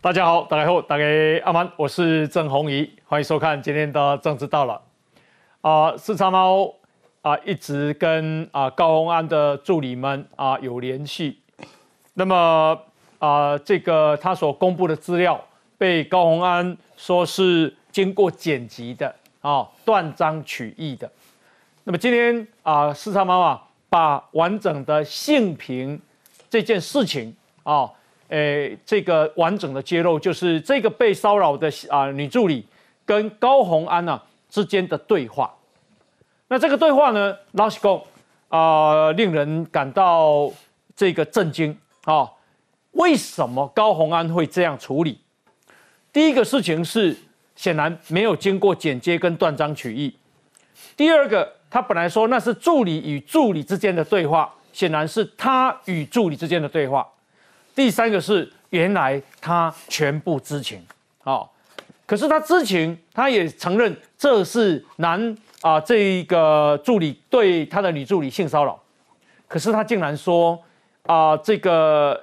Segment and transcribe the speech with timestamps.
[0.00, 1.04] 大家好，大家好，大家
[1.44, 4.80] 阿曼，我是郑红怡，欢迎收看今天的政治到了。
[5.60, 6.72] 啊，四叉猫
[7.20, 11.40] 啊，一直跟啊高鸿安的助理们啊有联系。
[12.14, 12.80] 那么
[13.18, 15.44] 啊，这个他所公布的资料
[15.76, 21.10] 被高鸿安说是经过剪辑的啊，断章取义的。
[21.82, 26.00] 那么今天啊，四叉猫啊，把完整的性平
[26.48, 27.90] 这件事情啊。
[28.28, 32.66] 诶，这个完整的揭露就是这个被骚扰的啊女助理
[33.04, 35.54] 跟高红安呢之间的对话。
[36.48, 38.00] 那这个对话呢，老实讲
[38.48, 40.50] 啊，令人感到
[40.96, 42.30] 这个震惊啊。
[42.92, 45.18] 为什么高红安会这样处理？
[46.12, 47.16] 第一个事情是
[47.54, 50.16] 显然没有经过剪接跟断章取义。
[50.96, 57.06] 第二个，他本来说那是助理与助理之间的对话，显然是他与助理之间的对话。
[57.78, 60.84] 第三个是，原来他全部知情，
[61.22, 61.48] 好，
[62.06, 68.76] 可是他知情，他也承认这是男啊这一个助理对他的女助理性骚扰，
[69.46, 70.60] 可是他竟然说
[71.06, 72.20] 啊这个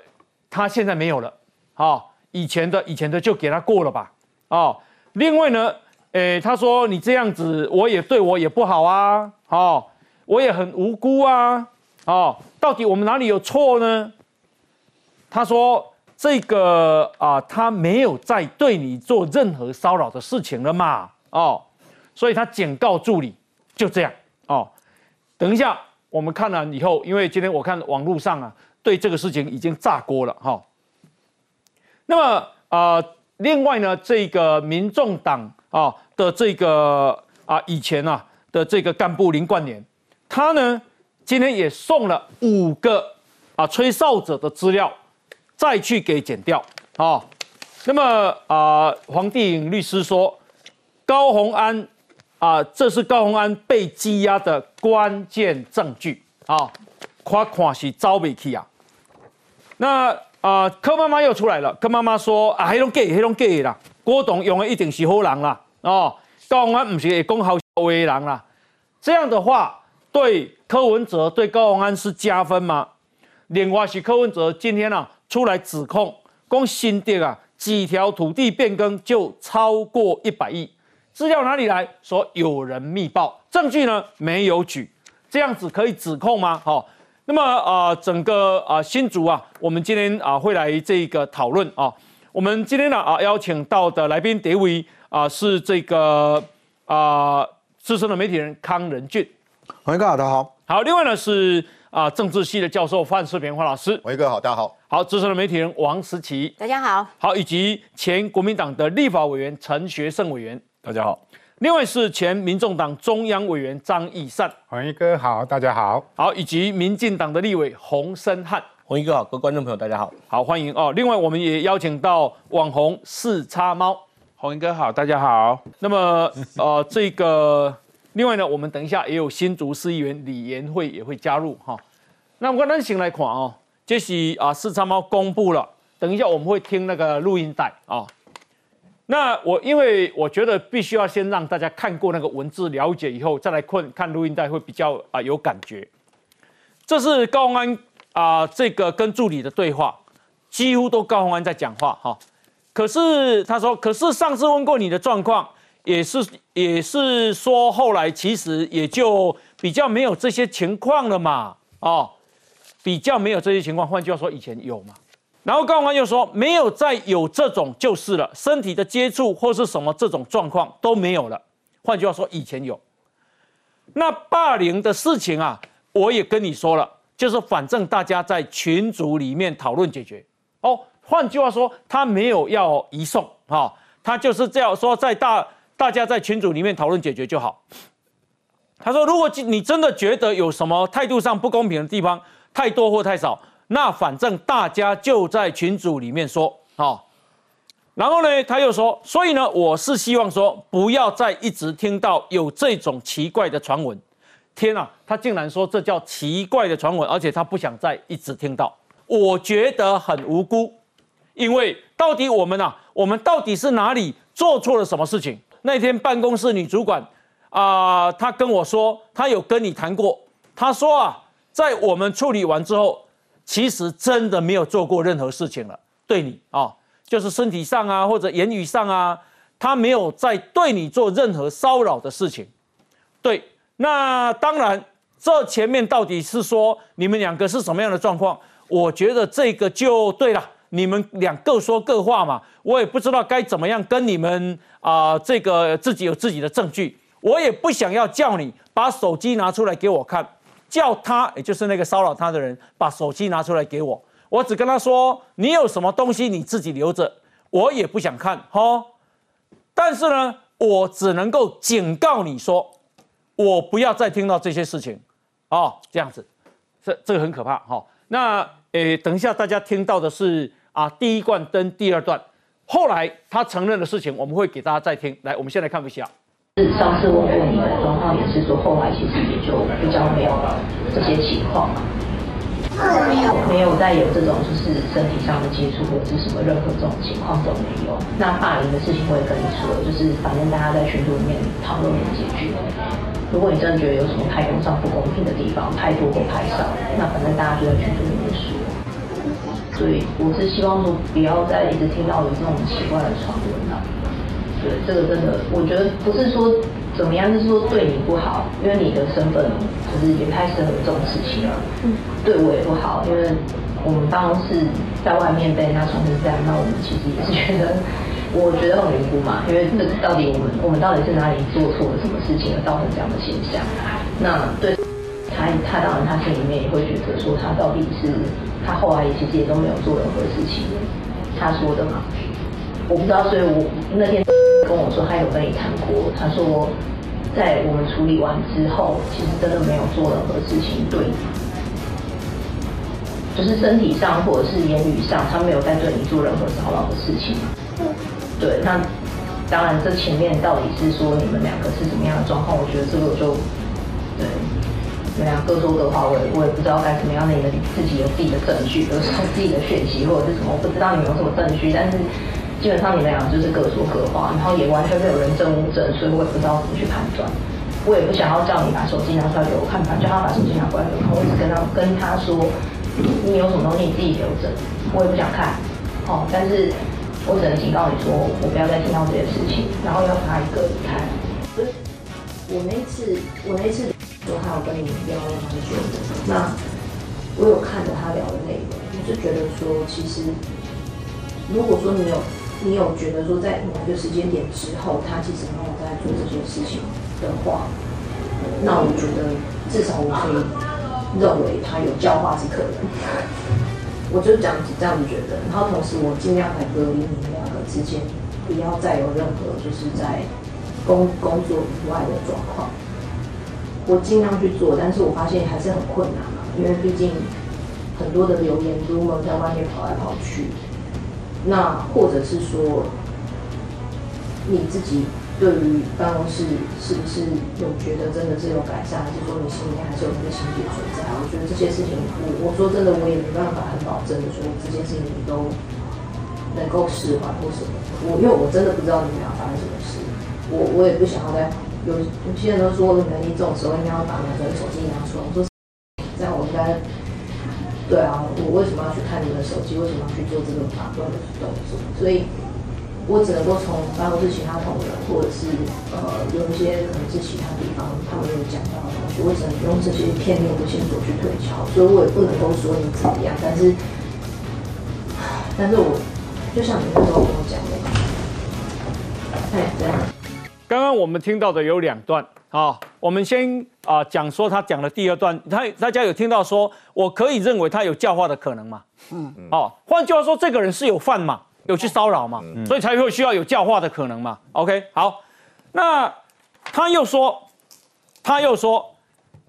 [0.49, 1.33] 他现在没有了，
[1.73, 4.11] 好，以前的以前的就给他过了吧，
[4.49, 4.77] 哦，
[5.13, 5.73] 另外呢，
[6.11, 9.89] 诶他说你这样子我也对我也不好啊，好，
[10.25, 11.65] 我也很无辜啊，
[12.03, 14.11] 哦，到底我们哪里有错呢？
[15.35, 21.11] 他说：“这个啊，他没有在对你做任何骚扰的事情了嘛？
[21.29, 21.61] 哦，
[22.13, 23.35] 所以他警告助理，
[23.75, 24.09] 就这样
[24.47, 24.65] 哦。
[25.37, 25.77] 等一下，
[26.09, 28.49] 我们看了以后，因为今天我看网络上啊，
[28.81, 30.63] 对这个事情已经炸锅了哈。
[32.05, 33.03] 那么啊，
[33.35, 39.83] 另外呢，这个民众党啊的这个啊以前啊的这个干部林冠年，
[40.29, 40.81] 他呢
[41.25, 43.05] 今天也送了五个
[43.57, 44.89] 啊吹哨者的资料。”
[45.55, 46.63] 再去给剪掉
[46.97, 47.23] 啊！
[47.85, 50.37] 那么啊，黄帝颖律师说，
[51.05, 51.87] 高鸿安
[52.39, 56.71] 啊，这是高鸿安被羁押的关键证据啊！
[57.23, 58.65] 夸夸是招不起啊！
[59.77, 66.15] 那啊，柯妈妈又出来了，柯妈妈说啊，黑龙假，黑龙假啦，郭董用的一定是好人啦哦，
[66.49, 67.59] 高鸿安不是会讲好话
[67.91, 68.43] 的人啦，
[68.99, 69.79] 这样的话
[70.11, 72.87] 对柯文哲对高鸿安是加分吗？
[73.47, 75.11] 另外是柯文哲今天啊。
[75.27, 76.13] 出来指控，
[76.47, 80.69] 光新店啊几条土地变更就超过一百亿，
[81.11, 81.87] 资料哪里来？
[82.01, 84.89] 说有人密报，证据呢没有举，
[85.29, 86.61] 这样子可以指控吗？
[86.63, 86.87] 好，
[87.25, 91.91] 那么啊整个啊新竹啊，我们今天啊会来这个讨论啊，
[92.31, 96.43] 我们今天呢啊邀请到的来宾第一位啊是这个
[96.85, 97.47] 啊
[97.79, 99.27] 资深的媒体人康仁俊，
[99.83, 101.65] 欢迎各位大家好，好，另外呢是。
[101.95, 111.17] 啊，政治系的教授范世平范老师，伟哥好，大家好，好，资深的媒体人王思琪，大家好，好，以及前国民党的立法委员陈学圣委员，大家好，
[111.59, 123.97] 另外是前民众党中央委员张义善，黄一哥好，大家好，好，以及民进党的立委洪森汉，黄一哥好，各位观众朋友大家好，好，欢迎哦，另外我们也邀请到网红四叉猫，
[124.35, 127.73] 黄一哥好，大家好，那么呃这个。
[128.15, 131.75] 另外呢，我们等一下也有新竹市议员李延慧也会加入哈。
[132.45, 133.51] 那我们先来看哦，
[133.87, 135.67] 这是啊四川猫公布了，
[135.97, 138.05] 等一下我们会听那个录音带啊。
[139.07, 145.87] 那我因为我觉得必须要先让大家看过那个文字了解以后，再来看看录音带会比较啊有感觉。
[146.85, 147.75] 这是高安
[148.13, 149.97] 啊这个跟助理的对话，
[150.51, 152.15] 几乎都高安在讲话哈。
[152.73, 155.49] 可是他说，可是上次问过你的状况。
[155.83, 156.23] 也是
[156.53, 162.09] 也是说，后来其实也就比较没有这些情况了嘛，哦，
[162.85, 163.87] 比较没有这些情况。
[163.87, 164.93] 换句话说，以前有嘛。
[165.41, 171.41] 然后高官又说，没有再有这种就是了，身体的接触或是什么这种状况都没有了。
[171.83, 172.79] 换句话说，以前有。
[173.93, 175.59] 那霸凌的事情啊，
[175.93, 176.87] 我也跟你说了，
[177.17, 180.23] 就是反正大家在群组里面讨论解决。
[180.61, 183.73] 哦，换句话说，他没有要移送，哈，
[184.03, 185.47] 他就是这样说，在大。
[185.77, 187.61] 大家在群组里面讨论解决就好。
[188.79, 192.21] 他说：“如果你真的觉得有什么态度上不公平的地方，
[192.55, 193.37] 太多或太少，
[193.67, 197.05] 那反正大家就在群组里面说好。
[197.93, 203.99] 然后呢，他又说：所以呢，我是希望说，不要再一直听到有这种奇怪的传闻。
[204.55, 208.73] 天啊，他竟然说这叫奇怪的传闻，而且他不想再一直听到。
[209.05, 210.73] 我觉得很无辜，
[211.33, 217.05] 因为到底我们啊，我们到底是哪里做错了什么事情？”那天办公室女主管
[217.49, 220.17] 啊，她跟我说，她有跟你谈过。
[220.55, 221.21] 她说啊，
[221.55, 223.05] 在我们处理完之后，
[223.45, 225.79] 其实真的没有做过任何事情了。
[226.05, 226.75] 对你啊，
[227.07, 229.17] 就是身体上啊或者言语上啊，
[229.57, 232.45] 他没有在对你做任何骚扰的事情。
[233.21, 233.41] 对，
[233.77, 234.83] 那当然，
[235.17, 238.37] 这前面到底是说你们两个是什么样的状况？
[238.67, 250.27] 我觉得这个就对了，你们俩各说各话嘛，我也不知道该怎么样跟你们啊，这个自己有自己的证据，我也不想要叫你把手机拿出来给我看，
[250.75, 257.09] 叫他也就是那个骚扰他的人把手机拿出来给我，我只跟他说你有什么东西你自己留着，
[257.49, 258.85] 我也不想看哈，
[259.73, 262.69] 但是呢，我只能够警告你说。
[263.37, 264.99] 我不要再听到这些事情，
[265.49, 266.25] 哦，这样子，
[266.81, 267.85] 这这个很可怕哈。
[268.09, 272.21] 那诶，等一下大家听到的是啊，第一段跟第二段，
[272.65, 275.17] 后来他承认的事情，我们会给大家再听。
[275.23, 276.09] 来，我们先来看一下。
[276.55, 280.31] 是上次我问你的状况也是说，后来其实也就比较没有
[280.95, 281.67] 这些情况。
[283.11, 287.99] 没有，没有再有这种就是身体上的接触或者是什么任何这种情况都没有。
[288.15, 292.47] 那霸凌的事情我也跟你说，就是反正大家在群组里面讨论解决。
[293.35, 296.63] 如果你真的觉得有什么太工上不公平的地方，太多或太少，
[296.95, 298.55] 那反正大家就在群组里面说。
[299.75, 303.75] 所以我是希望说不要再一直听到有这种奇怪的传闻了。
[304.65, 306.51] 对，这个真的，我觉得不是说。
[306.95, 307.27] 怎么样？
[307.27, 309.43] 就是说对你不好，因为你的身份
[309.91, 311.51] 就是也太适合这种事情了。
[311.83, 311.91] 嗯，
[312.23, 313.35] 对我也不好，因为
[313.83, 314.63] 我们办公室
[315.03, 317.75] 在外面被人家传成这样，那我们其实也是觉得，
[318.31, 319.43] 我觉得很无辜嘛。
[319.43, 323.59] 因为这到底我们我们到底是哪里做错了什么事情而造成这样的现象？
[324.23, 324.71] 那对
[325.35, 328.07] 他，他当然他心里面也会觉得说，他到底是
[328.63, 330.63] 他后来也其实也都没有做任何事情，
[331.35, 331.99] 他说的嘛。
[332.87, 333.65] 我不知道，所以我
[333.97, 334.23] 那天
[334.69, 336.13] 跟我说，他有跟你谈过。
[336.13, 336.69] 他说，
[337.35, 341.09] 在我们处理完之后，其实真的没有做任何事情对，
[343.33, 347.33] 就是身体上或者是言语上，他没有在对你做任何骚扰的事情。
[348.39, 348.77] 对，那
[349.49, 352.53] 当然，这前面到底是说你们两个是什么样的状况？
[352.53, 353.33] 我觉得这个就
[354.21, 354.29] 对，
[355.17, 357.25] 你们俩各说各话，我我也不知道该怎么样。
[357.25, 361.97] 你们自己有自己的证据，比如说自己的讯息或者是什么，我不知道你们有什么证据，但是。
[362.65, 367.29] 基本上你们俩就是各说各话，然后也完全没有人证物证，所以我也不知道怎么去判断。
[367.85, 371.13] 我也不想要叫你把手机拿出来给我看，反正叫他把手机拿过来给我看。
[371.13, 372.49] 我只跟他跟他说，
[373.21, 374.49] 你有什么东西你自己留着，
[374.97, 375.53] 我也不想看。
[376.09, 376.73] 哦，但是
[377.29, 381.05] 我只能警告你说，我不要再听到这些事情，然后要他一个离开。
[382.49, 383.13] 我那次
[383.45, 383.93] 我那次
[384.25, 385.77] 说他有跟你聊了蛮久，
[386.25, 386.49] 那
[387.37, 390.33] 我有看着他聊的内容，我就觉得说，其实
[391.53, 392.17] 如果说你有。
[392.63, 396.79] 你有觉得说在某一个时间点之后，他其实没有在做这些事情
[397.21, 397.67] 的话，
[398.63, 399.35] 那我觉得
[399.69, 400.41] 至少我可以
[401.19, 402.71] 认为他有教化之可能。
[404.13, 407.99] 我就这样子这样子觉得，然后同时我尽量来隔离你们两个之间，
[408.47, 410.23] 不要再有任何就是在
[410.87, 412.69] 工工作以外的状况。
[413.87, 417.11] 我尽量去做，但是我发现还是很困难嘛，因为毕竟
[417.99, 420.49] 很多的留言都在外面跑来跑去。
[421.45, 422.89] 那或者是说，
[424.49, 425.05] 你自己
[425.39, 426.41] 对于办公室
[426.81, 427.21] 是不是
[427.61, 431.05] 有觉得真的是有改善，还是说你心里面还是有那个情结存在？
[431.21, 435.53] 我觉得这些事情，我我说真的，我也没办法很保证的说这件事情你都
[436.57, 437.77] 能够释怀或什么。
[438.09, 440.01] 我因为我真的不知道你们俩发生什么事，
[440.49, 441.53] 我我也不想要在
[441.85, 445.45] 有有些人都说，可能你这种时候应该要把两个人手机拿出来，我说
[446.17, 446.81] 这样我应该。
[447.87, 449.77] 对啊，我为什么要去看你的手机？
[449.77, 451.77] 为什么要去做这个打断的动作？
[452.01, 452.25] 所以，
[453.05, 455.53] 我只能够从办公室其他同仁，或者是
[455.93, 461.61] 呃有一些可能是其他地方他们有讲到的东西，我只能用这些片面的线索去推敲。
[461.77, 463.69] 所以我也不能够说你怎么样，但是，
[465.53, 465.93] 但是我
[466.57, 467.77] 就像你那时候跟我讲的，
[469.53, 469.93] 哎，这样。
[470.67, 472.25] 刚刚我们听到的有两段。
[472.49, 478.81] 啊，我们先啊讲说他讲的第二段，他大家有听到说，我可以认为他有教化的可能嘛？
[479.11, 484.39] 嗯，哦，换句话说，这个人是有犯嘛，有去骚扰嘛，所以才会需要有教化的可能嘛。
[484.53, 485.21] OK，好，
[485.73, 486.11] 那
[486.63, 487.39] 他又说，
[488.23, 488.95] 他又说，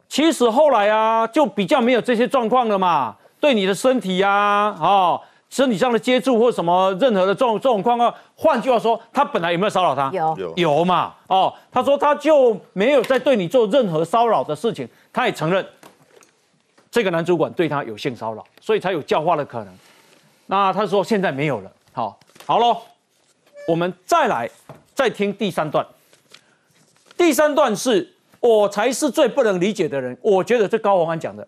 [0.07, 5.19] 其实后来啊，就比较没有这些状况了嘛，对你的身体呀，哦。
[5.49, 10.11] 身体上的接触或什么任何的这种这种状况，换句话说，他本来有没有骚扰他？
[10.13, 11.15] 有有嘛？
[11.29, 15.65] 哦，他说他就没有在对你做任何骚扰的事情，他也承认
[16.91, 19.75] 这个男主管对他有性骚扰，所以才有教化的可能。
[20.47, 21.71] 那他说现在没有了。
[21.93, 22.77] 好，好喽，
[23.67, 24.51] 我们再来
[24.95, 25.87] 再听第三段。
[27.17, 31.47] 第三段是我才是最不能理解的人，我觉得这高宏安讲的，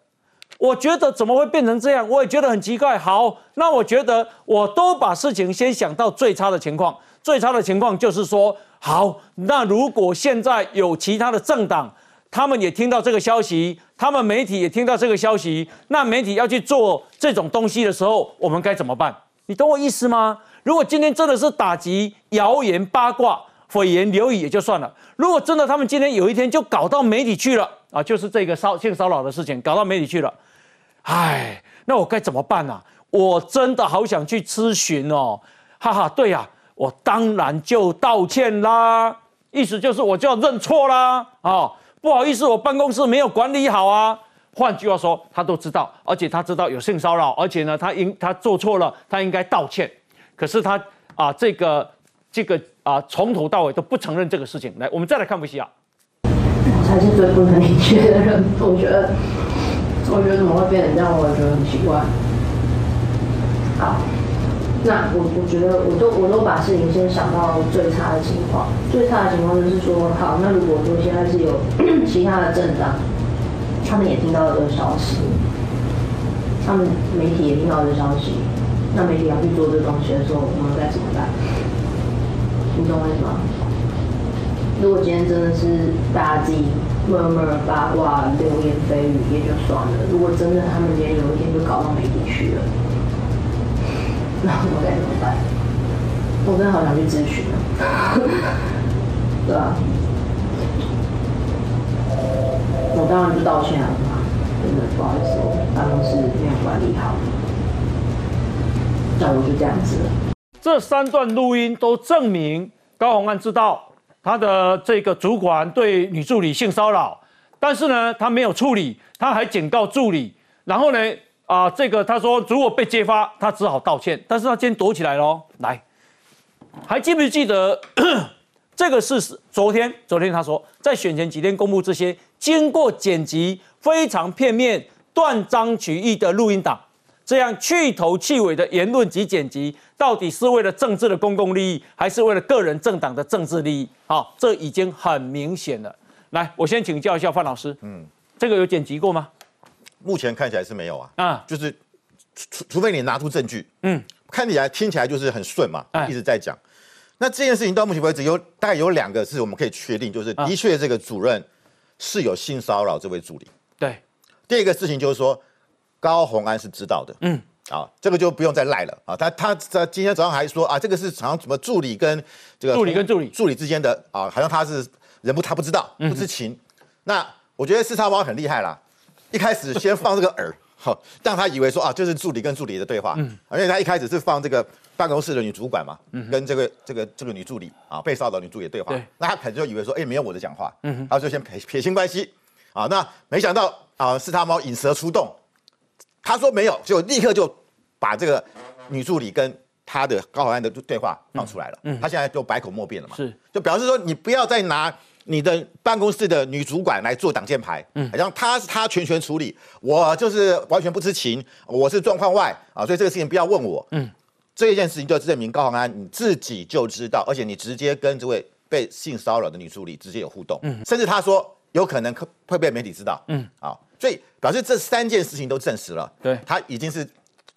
[0.58, 2.08] 我觉得怎么会变成这样？
[2.08, 2.98] 我也觉得很奇怪。
[2.98, 6.96] 好，那我觉得我都把事情先想到最差的情况。
[7.22, 11.94] 最差的情况就是说，好，那如果现在有其他的政党，
[12.30, 19.14] 他们也听到这个消息，他们媒体也听到这个消息，那媒体要去做这种东西的时候，我们该怎么办？
[19.46, 20.38] 你懂我意思吗？
[20.64, 30.32] 如果今天真的是打击谣言、八卦、蜚言、流语也就算了，如果真的他们今天有一天就搞到媒体去了啊，就是这个骚性骚扰的事情搞到媒体去了。
[31.02, 32.80] 唉，那我该怎么办呢？
[33.10, 35.40] 我真的好想去咨询哦，
[35.78, 39.16] 哈哈，对呀，我当然就道歉啦，
[39.50, 44.18] 意思就是我就要认错啦，啊，不好意思，我办公室没有管理好啊。
[44.54, 49.90] 换句话说，他都知道，而且他知道有性骚扰，而且呢，他应他做错了，他应该道歉。
[50.36, 50.78] 可是他
[51.14, 51.90] 啊，这个
[52.30, 54.74] 这个啊，从头到尾都不承认这个事情。
[54.78, 55.66] 来，我们再来看维西亚。
[56.24, 59.08] 我才是最不能理解的人，我觉得。
[60.10, 61.12] 我觉得怎么会变成这样？
[61.12, 62.00] 我也觉得很奇怪。
[63.78, 64.00] 好，
[64.84, 68.66] 那我我觉得我都我都把事情先想到最差的情况。
[68.90, 71.60] 最差的情况就是说，好，那如果说现在是有
[72.08, 72.96] 其他的政党，
[73.86, 75.18] 他们也听到了这个消息，
[76.66, 78.34] 他们媒体也听到这个消息，
[78.96, 81.28] 那媒体要去做这东西的时候，我们该怎么办？
[82.80, 83.38] 你懂我意思吗？
[84.82, 86.64] 如果今天真的是大家自己。
[87.08, 89.92] 默默八卦、流言蜚语也就算了。
[90.12, 92.60] 如果真的他们今天有一天就搞到媒体去了，
[94.44, 95.34] 那我该怎么办？
[96.44, 97.46] 我真的好想去咨询
[97.80, 98.12] 啊！
[99.48, 99.72] 对啊，
[102.92, 104.20] 我当然就道歉了嘛，
[104.62, 107.14] 真的不好意思，我办公室没有管理好。
[109.18, 109.96] 那我就这样子。
[110.60, 113.87] 这三段录音都证明高洪安知道。
[114.22, 117.18] 他的这个主管对女助理性骚扰，
[117.58, 120.34] 但是呢，他没有处理，他还警告助理。
[120.64, 120.98] 然后呢，
[121.46, 124.22] 啊，这个他说如果被揭发，他只好道歉。
[124.28, 125.42] 但是他今天躲起来喽。
[125.58, 125.82] 来，
[126.86, 127.80] 还记不记得
[128.76, 129.20] 这个是
[129.50, 129.92] 昨天？
[130.06, 136.78] 昨天他说在选前几天公布这些经过剪辑、非常片面、断章取义的录音档。
[137.28, 143.88] 这样去头去尾的言论及剪辑，到底是为了政治的公共利益，还是为了个人政党的政治利益？
[144.06, 145.94] 好，这已经很明显了。
[146.30, 148.06] 来，我先请教一下范老师，嗯，
[148.38, 149.28] 这个有剪辑过吗？
[150.02, 151.70] 目前看起来是没有啊，啊，就是
[152.48, 156.56] 除除非你拿出证据，嗯，看起来听起来就是很顺嘛，一直在讲。
[157.18, 161.44] 那这件事情到目前为止有大概有两个是我们可以确定，就是的确这个主任
[161.98, 163.46] 是有性骚扰这位助理。
[163.78, 164.02] 对，
[164.48, 165.38] 第二个事情就是说。
[166.00, 167.40] 高红安是知道的，嗯，
[167.70, 168.98] 啊，这个就不用再赖了。
[169.04, 169.16] 啊。
[169.16, 172.22] 他他在今天早上还说啊，这个是好像什么助理跟
[172.58, 173.28] 这个助理跟助理。
[173.28, 174.86] 助理之间的啊，好像他是
[175.22, 176.58] 人不他不知道不知情。
[177.04, 177.26] 那
[177.56, 178.78] 我觉得四叉猫很厉害啦，
[179.32, 184.64] 一开始先放这个饵， 好让他以为说啊，就是助理跟助理的对话，嗯，而且他一开始是放这个
[184.96, 192.32] 办公室的女主管嘛，嗯，跟这个这个这个女助理啊被骚扰女助理的对话，那他可能就以为说，哎，没有我的讲话，嗯，他就先撇撇清关系，
[192.72, 195.34] 啊，那没想到啊，四叉猫引蛇出洞。
[196.28, 197.50] 他说没有，就立刻就
[197.98, 198.44] 把这个
[198.88, 201.78] 女助理跟他的高考案的对话放出来了。
[201.84, 203.16] 嗯，他现在就百口莫辩了嘛。
[203.16, 204.94] 是，就表示说你不要再拿
[205.24, 207.82] 你的办公室的女主管来做挡箭牌。
[207.94, 213.86] 嗯，好像他是他全权处理，我就是完全不知情，我是状况外啊，所以这个事情不要问我。
[213.92, 214.10] 嗯，
[214.54, 220.60] 这一件事情就证明高考安你自己就知道，而且你直接跟这位被性骚扰的女助理直接有互动。
[220.62, 222.14] 嗯，甚至他说有可能
[222.46, 223.18] 会被媒体知道。
[223.28, 223.74] 嗯，啊。
[223.98, 227.04] 所以表示这三件事情都证实了，对他已经是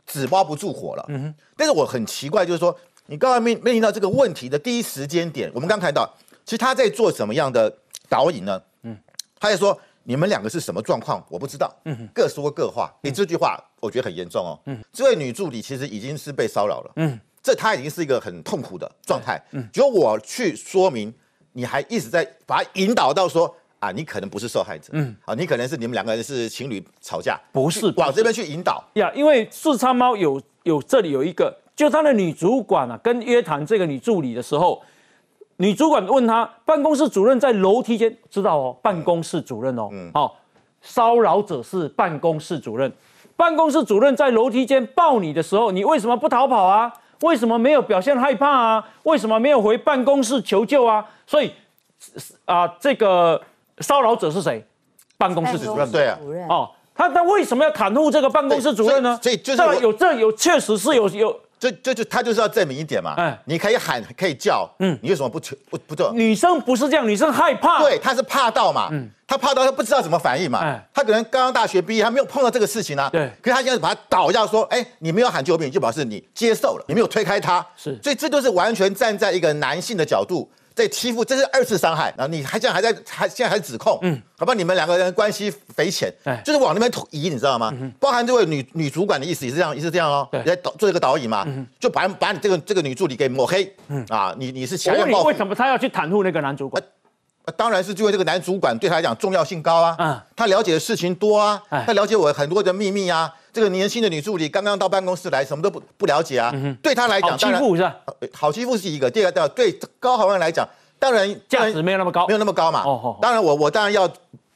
[0.07, 1.05] 纸包不住火了。
[1.09, 1.35] 嗯哼。
[1.55, 6.11] 但是我很奇怪，就是说你刚刚面面临到这个问题的第一时间点，我们刚看到，
[6.43, 7.71] 其实他在做什么样的
[8.09, 8.59] 导引呢？
[8.81, 8.97] 嗯，
[9.39, 11.71] 他在说你们两个是什么状况，我不知道。
[11.85, 12.07] 嗯哼。
[12.13, 14.59] 各说各话，你这句话我觉得很严重哦。
[14.65, 14.83] 嗯。
[14.91, 16.91] 这位女助理其实已经是被骚扰了。
[16.95, 17.19] 嗯。
[17.43, 19.39] 这她已经是一个很痛苦的状态。
[19.51, 19.69] 嗯。
[19.71, 21.13] 只有我去说明，
[21.53, 23.55] 你还一直在把她引导到说。
[23.81, 34.79] 啊，你可能不是受害者，嗯，啊，你可能是你们两个人是情侣吵架，不是往这边去引导呀，因为四叉猫有有这里有一个，就他的女主管啊，跟约谈这个女助理的时候，
[35.57, 40.37] 女主管问他，办公室主任在楼梯间，知道哦，办公室主任哦，嗯，好，
[40.83, 42.93] 骚扰者是办公室主任，
[43.35, 46.93] 办公室主任在楼梯间抱你的时候，你为什么不逃跑啊？
[47.21, 48.89] 为什么没有表现害怕啊？
[49.05, 51.03] 为什么没有回办公室求救啊？
[51.25, 51.51] 所以
[52.45, 53.41] 啊，这个。
[53.79, 54.65] 骚扰者是谁？
[55.17, 55.91] 办公室主任。
[55.91, 56.17] 对啊，
[56.49, 59.19] 哦，他他为什么要袒护这个办公室主任呢？
[59.21, 63.39] 所以就是有这有确实是有有这这就他就是要证明一点嘛，哎。
[63.45, 66.11] 你可以喊可以叫，嗯，你为什么不求不不做？
[66.13, 67.83] 女生不是这样，女生害怕。
[67.83, 68.89] 对，她是怕到嘛，
[69.27, 70.89] 她怕到她不知道怎么反应嘛，嗯哎。
[70.91, 73.29] 他可能刚刚大学毕业，她没有碰到这个事情啊，对。
[73.43, 77.95] 可是他现在把他倒下说，哎，你没有喊救命，就表示你接受了，你没有推开他，是。
[78.01, 80.49] 所以这就是完全站在一个男性的角度。
[80.81, 87.71] 在欺负，这是二次伤害，然后你还这样还在还现在还指控，嗯，好吧，你们两个人关系匪浅，哎就是往那边移，你知道吗？
[87.79, 90.39] 嗯包含这位女女主管的意思也是这样，也是这样哦，对。
[90.39, 94.03] 也在导做一个导引嘛，嗯就把把你这个这个女助理给抹黑，嗯。
[94.09, 95.27] 啊，你你是我问你，强烈报复。
[95.27, 96.81] 为什么他要去袒护那个男主管？
[96.83, 96.89] 呃
[97.51, 103.31] 当然是因为这个男主管对他来讲重要性高啊，嗯他了解的事情多啊，哎他了解我很多的秘密啊。
[103.53, 107.95] 这个年轻的女助理刚刚到办公室来，什么都不不了解啊，对他来讲，当然欺负是吧？
[108.05, 110.65] 呃好欺负是一个，第二个对高豪安来讲，
[110.97, 112.85] 当然价值没有那么高没有那么高嘛。
[113.21, 114.09] 当然我我当然要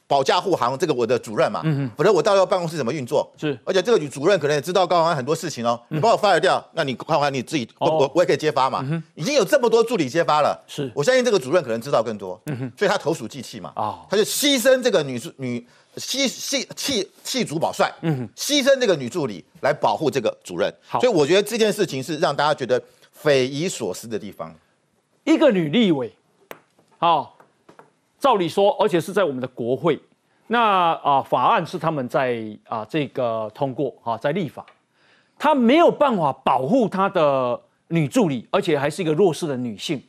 [0.08, 1.62] 保驾护航，这个我的主任嘛，
[1.96, 3.28] 否则我到时候办公室怎么运作？
[3.36, 3.58] 是。
[3.64, 7.98] 而且这个女主任可能也知道高宏安很多事情哦，你把我 fire 掉，那你高豪安你自己，我哦。
[7.98, 8.84] 我我也可以揭发嘛。
[9.14, 10.90] 已经有这么多助理揭发了，是。
[10.94, 12.40] 我相信这个主任可能知道更多，
[12.76, 14.06] 所以他投鼠忌器嘛，哦。
[14.08, 17.92] 他就牺牲这个女助女牺牺弃弃主保帅，
[18.36, 21.00] 牺牲这个女助理来保护这个主任，好。
[21.00, 22.80] 所以我觉得这件事情是让大家觉得
[23.12, 24.54] 匪夷所思的地方。
[25.24, 26.14] 一个女立委，
[26.98, 27.35] 好、
[28.18, 30.00] 照理说，而且是在我们的国会，
[30.46, 34.64] 那啊、法案是他们在啊、这个通过啊、在立法，
[35.38, 40.02] 他没有办法保护他的女助理，而且还是一个弱势的女性。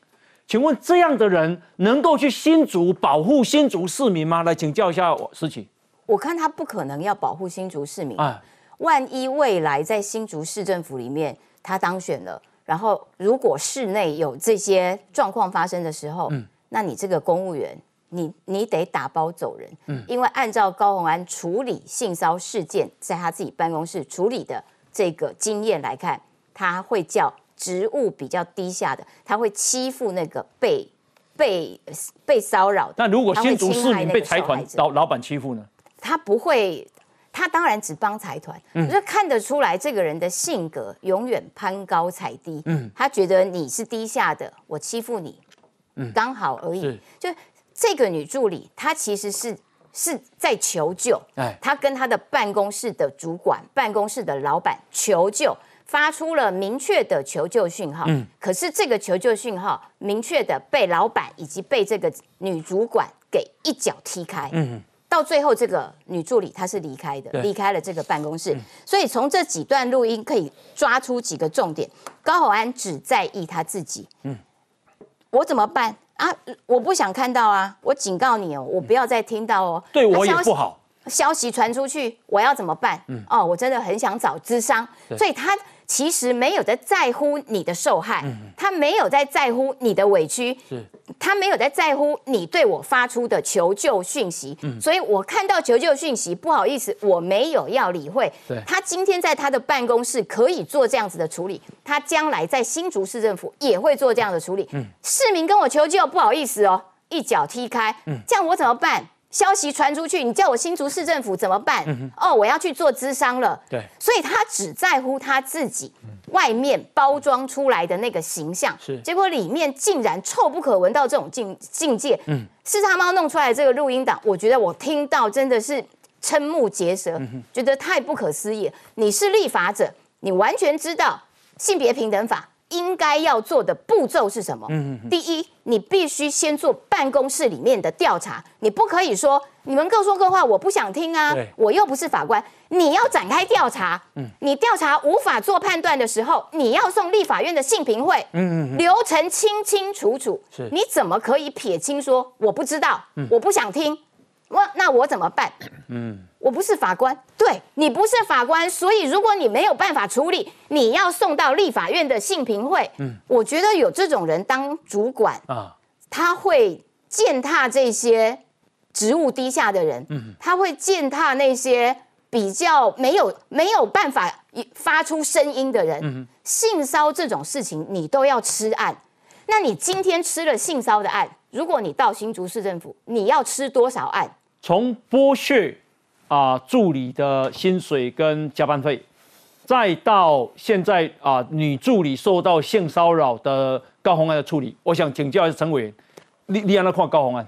[0.47, 4.43] 请问这样的人能够去新竹保护新竹市民吗？
[4.43, 5.67] 来请教一下我思琪。
[6.05, 8.17] 我看他不可能要保护新竹市民。
[8.17, 8.41] 哎，
[8.77, 16.31] 万一未来在新竹市政府里面他当选了，然后如果市内有这些状况发生的时候，
[16.69, 17.77] 那你这个公务员，
[18.09, 19.69] 你你得打包走人。
[19.87, 26.21] 嗯因为按照高鸿安处理性骚事件在他自己办公室处理的这个经验来看，
[26.53, 30.87] 他会叫职务比较低下的，他会欺负那个被
[31.35, 31.79] 被
[32.25, 32.95] 被骚扰的。
[32.97, 35.65] 那如果新竹市民被财团老老板欺负呢？
[35.99, 36.87] 他不会，
[37.31, 42.61] 他当然只帮财团，就看得出来这个人的性格永远攀高踩低。
[42.65, 45.39] 嗯，他觉得你是低下的，我欺负你，
[46.13, 46.99] 刚好而已嗯。
[47.19, 47.29] 就
[47.77, 49.55] 这个女助理，她其实是
[49.93, 51.57] 是在求救，哎。
[51.61, 55.55] 她跟她的办公室的主管、办公室的老板求救。
[55.85, 58.27] 发出了明确的求救讯号，嗯。
[58.41, 64.51] 可是这个求救讯号明确的被老板以及被这个女主管给一脚踢开，
[65.07, 68.53] 到最后，这个女助理她是离开的对，离开了这个办公室。
[68.85, 71.89] 所以从这几段录音可以抓出几个重点。
[72.21, 74.05] 高宏安只在意他自己，
[75.29, 76.29] 我怎么办啊？
[76.65, 77.75] 我不想看到啊！
[77.81, 79.83] 我警告你哦，我不要再听到哦。
[79.91, 80.79] 对我也那消息不好。
[81.07, 83.01] 消息传出去，我要怎么办？
[83.29, 84.85] 哦，我真的很想找智商，
[85.17, 88.23] 所以他其实没有在在乎你的受害，
[88.57, 90.55] 他没有在在乎你的委屈，
[91.17, 98.29] 他没有在在乎你对我发出的求救讯息，所以我看到求救讯息，不好意思，我没有要理会。
[98.65, 104.69] 他今天在他的办公室可以做这样子的处理，他将来在新竹市政府也会做这样的处理。
[105.03, 107.95] 市民跟我求救，不好意思哦，一脚踢开，
[108.27, 109.07] 这样我怎么办？
[109.37, 111.85] 消息传出去，你叫我新竹市政府怎么办？
[112.17, 113.61] 哦，我要去做咨商了。
[113.69, 115.93] 对所以他只在乎他自己
[116.31, 122.19] 外面包装出来的那个形象，是结果里面竟然臭不可闻到这种境境界。
[122.25, 125.85] 嗯，四叉猫弄出来的这个录音档，我觉得我听到真的是
[126.19, 127.21] 瞠目结舌，
[127.53, 128.73] 觉得太不可思议了。
[128.95, 131.21] 你是立法者，你完全知道
[131.59, 132.49] 性别平等法。
[132.69, 134.67] 应该要做的步骤是什么？
[135.09, 144.01] 第一，你必须先做办公室里面的调查，你不可以说你们各说各话，我不想听啊，我又不是法官，你要展开调查。
[144.39, 148.25] 你调查无法做判断的时候，你要送立法院的信评会，
[148.77, 150.69] 流程清清楚楚是。
[150.71, 153.97] 你怎么可以撇清说我不知道，我不想听？
[154.49, 155.51] 我那我怎么办？
[156.47, 162.89] 我不是法官，对你不是法官，所以如果你没有办法处理，你要送到立法院的性评会。
[162.99, 165.75] 嗯我觉得有这种人当主管，啊，
[166.09, 168.39] 他会践踏这些
[168.93, 171.93] 职务低下的人，嗯他会践踏那些
[172.29, 174.33] 比较没有没有办法
[174.73, 176.25] 发出声音的人。
[176.45, 178.95] 性骚这种事情，你都要吃案。
[179.47, 184.33] 那你今天吃了性骚的案，如果你到新竹市政府，你要吃多少案？
[184.61, 185.77] 从剥削
[186.27, 189.01] 啊、助理的薪水跟加班费，
[189.65, 195.93] 再到现在啊、女助理受到性骚扰的高洪安的处理，我想请教一下陈委员，
[196.45, 197.47] 你你让他看高洪安，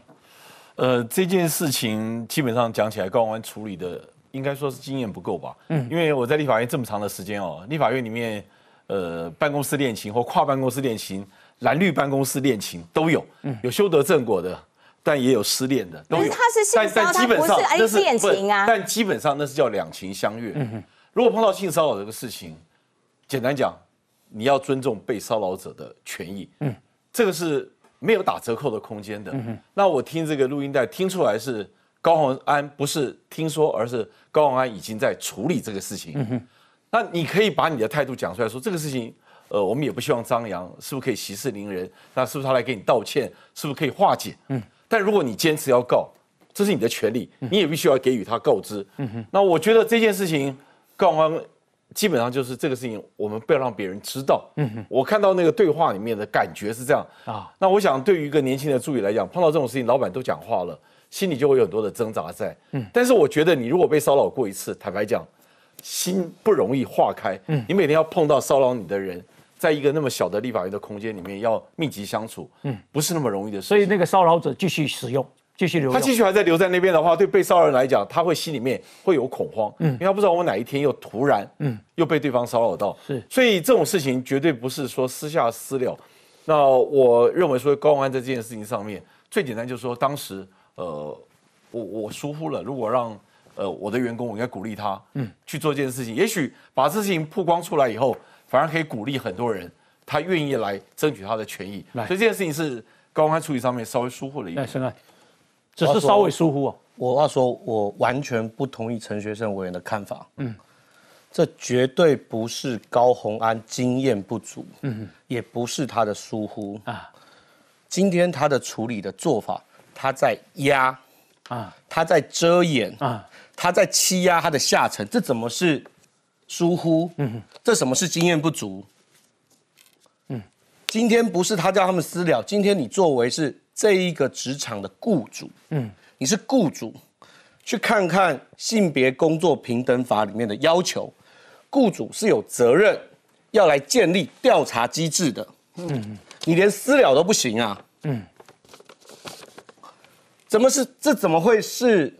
[0.76, 5.56] 呃，这件事情基本上讲起来，高宏安处理的应该说是经验不够吧。
[5.70, 8.44] 嗯，因为我在立法院这么长的时间哦，立法院里面
[8.88, 11.26] 呃办公室恋情或跨办公室恋情、
[11.60, 13.58] 蓝绿办公室恋情都有，嗯。
[13.63, 14.58] 有修得正果的，
[15.10, 20.54] 但也有失恋的，都是他是性但骚扰但基本上他不是那是恋情啊但基本上那是叫两情相悦。
[21.13, 22.56] 如果碰到性骚扰这个事情，
[23.28, 23.76] 简单讲，
[24.30, 26.48] 你要尊重被骚扰者的权益。
[26.60, 26.76] 嗯，
[27.12, 27.67] 这个是
[27.98, 29.34] 没有打折扣的空间的。
[29.74, 31.67] 那我听这个录音带听出来是
[32.02, 36.48] 高鸿安不是听说，而是高鸿安已经在处理这个事情。
[36.91, 39.12] 那你可以把你的态度讲出来，说这个事情，
[39.48, 41.89] 呃，我们也不希望张扬，是不是可以息事宁人？
[42.13, 43.32] 那是不是他来给你道歉？
[43.56, 44.38] 是不是可以化解？
[44.50, 44.62] 嗯。
[44.89, 46.10] 但如果你坚持要告，
[46.54, 48.86] 这是你的权利，你也必须要给予他告知。
[48.97, 49.25] 嗯哼。
[49.32, 50.58] 那我觉得这件事情，
[50.97, 51.41] 告方
[51.93, 54.45] 基本上就是这个事情，我们不要让别人知道。
[54.58, 54.86] 嗯哼。
[54.89, 57.49] 我看到那个对话里面的感觉是这样啊。
[57.60, 60.78] 那我想，对于一个年轻的助理来讲，碰到这种事情，老板都讲话了，
[61.10, 62.54] 心里就会有很多的挣扎在。
[62.71, 62.86] 嗯。
[62.91, 65.25] 但是我觉得，你如果被骚扰过一次，坦白讲。
[65.82, 69.23] 心不容易化开，嗯，你每天要碰到骚扰你的人，
[69.60, 73.67] 在一个那么小的立法院的空间里面要密集相处，嗯，不是那么容易的事。
[73.67, 75.24] 所以那个骚扰者继续使用，
[75.58, 75.91] 继续留。
[75.91, 83.22] 他继续还在留在那边的话，对被骚扰人来讲，他会心里面会有恐慌，嗯，因为他不知道我哪一天又突然，嗯，又被对方骚扰到，是。
[83.30, 85.98] 所以这种事情绝对不是说私下私了。
[86.45, 91.15] 那我认为说高安在这件事情上面，最简单就是说，当时呃，
[91.72, 93.19] 我我疏忽了，如果让。
[93.56, 96.15] 呃，我的员工，我应该鼓励他，嗯，去做这件事情。
[96.15, 98.15] 也许把这事情曝光出来以后，
[98.50, 99.72] 反而可以鼓励很多人，
[100.06, 101.86] 他愿意来争取他的权益。
[101.94, 102.84] 所以这件事情是
[103.14, 104.68] 高安处理上面稍微疏忽了一点。
[105.76, 106.76] 只是稍微疏忽啊。
[106.96, 110.28] 我要说，我完全不同意陈学圣委员的看法。
[110.38, 110.54] 嗯，
[111.32, 117.10] 这绝对不是高鸿安经验不足，嗯，也不是他的疏忽啊。
[117.88, 119.64] 今天他的处理的做法，
[119.96, 121.00] 他在压
[121.48, 123.26] 啊，他在遮掩啊。
[123.62, 125.84] 他在欺压他的下层，这怎么是
[126.50, 127.10] 疏忽？
[127.18, 128.84] 嗯，这什么是经验不足？
[130.28, 130.42] 嗯，
[130.88, 136.92] 今天不是他叫他们私了，今天你作为是这一个职场的雇主，嗯，你是雇主，
[137.64, 141.14] 去看看性别工作平等法里面的要求，
[141.70, 143.00] 雇主是有责任
[143.52, 145.48] 要来建立调查机制的。
[145.76, 147.86] 嗯，你连私了都不行啊？
[148.04, 148.26] 嗯，
[150.48, 150.86] 怎么是？
[151.00, 152.12] 这怎么会是？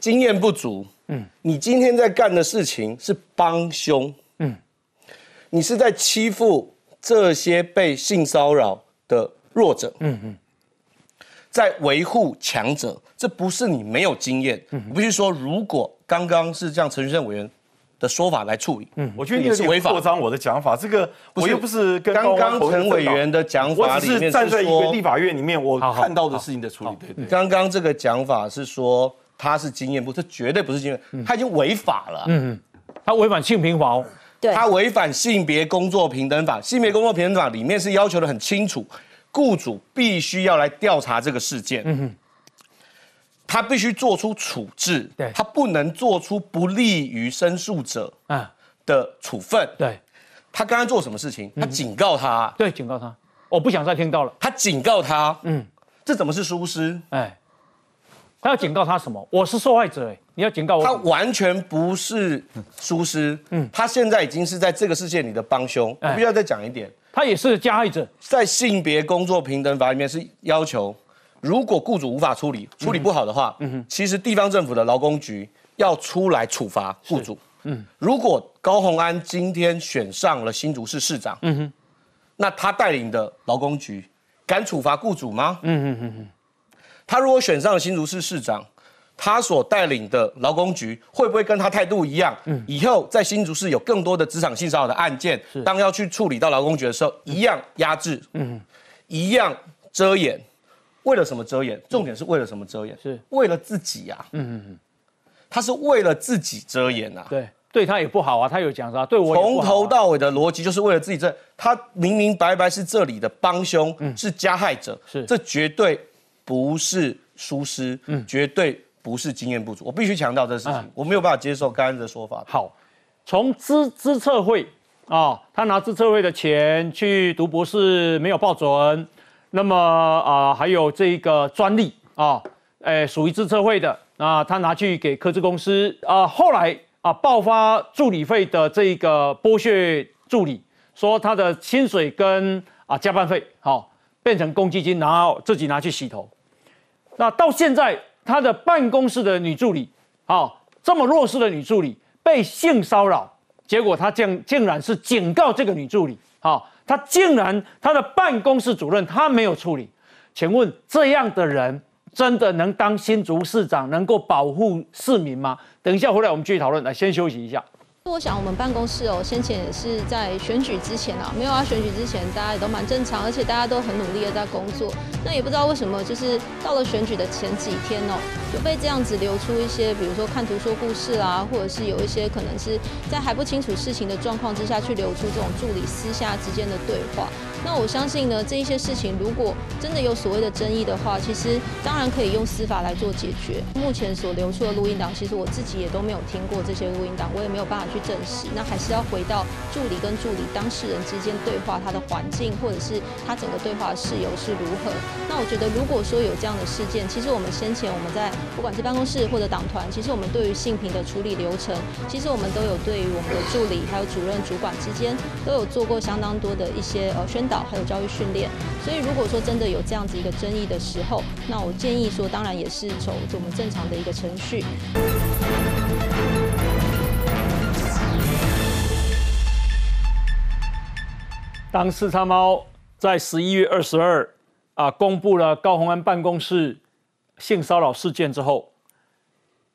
[0.00, 4.56] 经验不足，嗯，你今天在干的事情是帮凶，嗯，
[5.50, 10.36] 你是在欺负这些被性骚扰的弱者，嗯嗯，
[11.50, 17.50] 在维护强者，这不是你没有经验，嗯，我必须说，如果刚刚是这样陈学圣委员
[17.98, 19.90] 的说法来处理，嗯，我觉得你是违法。
[19.90, 29.14] 扩张我的讲法，这个我又不是跟刚刚陈委员的讲法里面站在一个立法院里面我看到的事情的处理，对对，刚刚这个讲法是说。
[29.42, 32.26] 他是经验不，这绝对不是经验，他已经违法了。
[32.28, 32.60] 嗯嗯，
[33.04, 34.06] 他违反性平法哦。
[34.40, 36.60] 对，他违反性别工作平等法。
[36.60, 38.86] 性别工作平等法里面是要求的很清楚，
[39.32, 41.82] 雇主必须要来调查这个事件。
[41.84, 42.14] 嗯哼，
[43.44, 45.10] 他必须做出处置。
[45.16, 48.48] 对，他不能做出不利于申诉者啊
[48.86, 49.68] 的处分。
[49.76, 49.98] 对，
[50.52, 51.50] 他刚刚做什么事情？
[51.56, 52.54] 他警告他。
[52.56, 53.12] 对，警告他，
[53.48, 54.32] 我不想再听到了。
[54.38, 55.36] 他警告他。
[55.42, 55.66] 嗯，
[56.04, 56.96] 这怎么是疏失？
[57.08, 57.36] 哎。
[58.42, 59.26] 他要警告他什么？
[59.30, 60.84] 我是受害者，哎，你要警告我。
[60.84, 62.44] 他完全不是
[62.76, 65.96] 疏失，嗯，他现在已经是在这个世界里的帮凶。
[66.00, 68.04] 我必须要再讲一点，他也是加害者。
[68.18, 70.92] 在性别工作平等法里面是要求，
[71.40, 77.38] 如果雇主无法处理，处理不好的话，嗯哼，其实地方政府的劳工局要出来处罚雇主。
[77.62, 81.72] 嗯，如果高鸿安今天选上了新竹市市长，嗯哼，
[82.34, 84.04] 那他带领的劳工局
[84.44, 85.60] 敢处罚雇主吗？
[85.62, 86.28] 嗯哼哼哼。
[87.12, 88.64] 他如果选上了新竹市市长，
[89.18, 92.34] 他所带领的劳工局会不会跟他态度一样？
[92.46, 98.58] 嗯，以后在新竹市有更多的职场性骚扰的案件，当要去处理到劳工局的时候，一样压制，嗯，
[99.08, 99.54] 一样
[99.92, 100.40] 遮掩。
[101.02, 101.78] 为了什么遮掩？
[101.86, 102.98] 重点是为了什么遮掩？
[103.02, 104.16] 是为了自己呀。
[104.32, 104.78] 嗯嗯嗯，
[105.50, 107.26] 他是为了自己遮掩呐。
[107.28, 108.48] 对，对他也不好啊。
[108.48, 116.00] 他有讲啥，对我从头到尾的逻辑就是为了自己这，他明明白白是这里的帮凶，是加害者，是这绝对。
[116.44, 119.84] 不是疏失，嗯，绝对不是经验不足。
[119.84, 122.44] 我必须强调这事情，我没有办法接受刚刚的说法。
[122.48, 122.72] 好，
[123.24, 124.66] 从资资策会
[125.06, 129.06] 啊，他拿资策会的钱去读博士没有报准，
[129.50, 132.42] 那么啊，还有这个专利啊，
[132.80, 140.62] 诶，属于资策会的啊，他拿去给科技公司啊，后来啊，爆发助理费的这个剥削助理，
[140.94, 143.91] 说他的薪水跟啊加班费好。
[144.22, 146.28] 变成公积金，然后自己拿去洗头。
[147.16, 149.88] 那到现在，他的办公室的女助理，
[150.26, 153.30] 啊，这么弱势的女助理被性骚扰，
[153.66, 159.88] 结果他竟竟然是警告这个女助理，好，他竟然他的办公室主任他没有处理，
[160.34, 161.82] 请问这样的人
[162.12, 165.58] 真的能当新竹市长，能够保护市民吗？
[165.82, 167.62] 等一下回来我们继续讨论，来先休息一下。
[168.10, 174.92] 我想我们办公室哦，先前也是在选举之前啊，没有啊选举之前，大家也都蛮正常，而且大家都很努力的在工作。
[175.24, 178.18] 那也不知道为什么，就是到了选举的前几天哦，
[178.52, 182.78] 就被这样子流出一些，比如说看图说故事啊，或者是有一些可能是
[183.10, 187.28] 在还不清楚事情的状况之下去流出这种助理私下之间的对话。
[187.64, 193.62] 那我相信呢，这一些事情如果真的有所谓的争议的话，其实当然可以用司法来做解决。
[193.74, 198.48] 目前所流出的录音档，其实我自己也都没有听过这些录音档，我也没有办法去证实。
[198.54, 204.90] 那还是要回到助理跟助理当事人之间对话，他的环境或者是他整个对话的事由是如何。
[205.30, 208.26] 那我觉得，如果说有这样的事件，其实我们先前我们在
[208.58, 211.78] 不管是办公室或者党团，其实我们对于性平的处理流程，
[212.10, 215.14] 其实我们都有对于我们的助理还有主任主管之间
[215.46, 217.46] 都有做过相当多的一些呃宣。
[217.60, 218.48] 还有教育训练，
[218.84, 224.64] 所以如果说真的有这样子一个争议的时候，那我建议说，当然也是走我们正常的一个程序。
[231.70, 232.66] 当四叉猫
[232.98, 234.28] 在十一月二十二
[234.74, 236.78] 啊公布了高鸿安办公室
[237.38, 238.72] 性骚扰事件之后，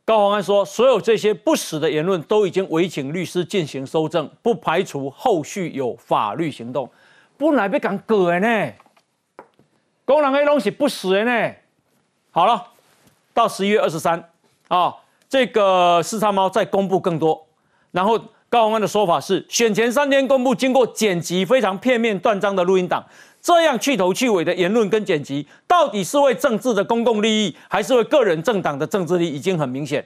[0.05, 6.87] 高鸿安说，所有这些不实的言论都已经委请律师进行搜证，不排除后续有法律行动。
[7.37, 8.73] 本来要讲过的呢，
[10.05, 11.53] 工人的东西不实的呢。
[12.31, 12.67] 好了，
[13.33, 14.29] 到十一月二十三
[14.67, 14.95] 啊，
[15.29, 17.47] 这个四叉猫再公布更多。
[17.91, 18.19] 然后
[18.49, 23.05] 高宏安的说法是，选前三天公布经过剪辑非常片面断章的录音档，
[23.41, 30.05] 这样去头去尾的言论跟剪辑，到底是为政治的公共利益，还是为个人政党的政治利益，已经很明显。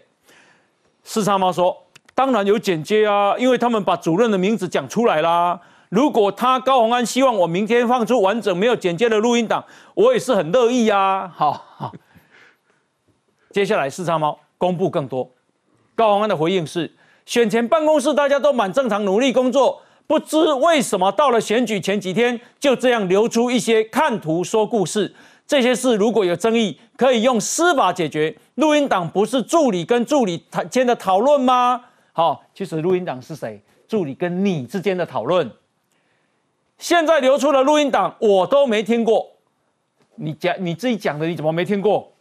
[1.03, 5.59] 四叉猫说，当然有剪接啊，因为他们把主任的名字讲出来啦。
[5.91, 9.61] 如果他高宏安希望我明天放出完整没有剪接的录音档，
[9.93, 11.27] 我也是很乐意啊。
[11.27, 11.91] 好好，
[13.49, 15.29] 接下来四叉猫公布更多。
[15.93, 16.89] 高宏安的回应是：
[17.25, 25.13] 选前办公室大家都蛮正常努力工作，不知为什么到了选举前几天就这样流出一些看图说故事。
[25.45, 28.33] 这些事如果有争议，可以用司法解决。
[28.55, 31.81] 录音档不是助理跟助理间的讨论吗？
[32.13, 33.61] 好，其实录音档是谁？
[33.89, 35.51] 助理跟你之间的讨论。
[36.81, 39.23] 现在流出的录音档我都没听过，
[40.15, 42.11] 你讲你自己讲的，你怎么没听过？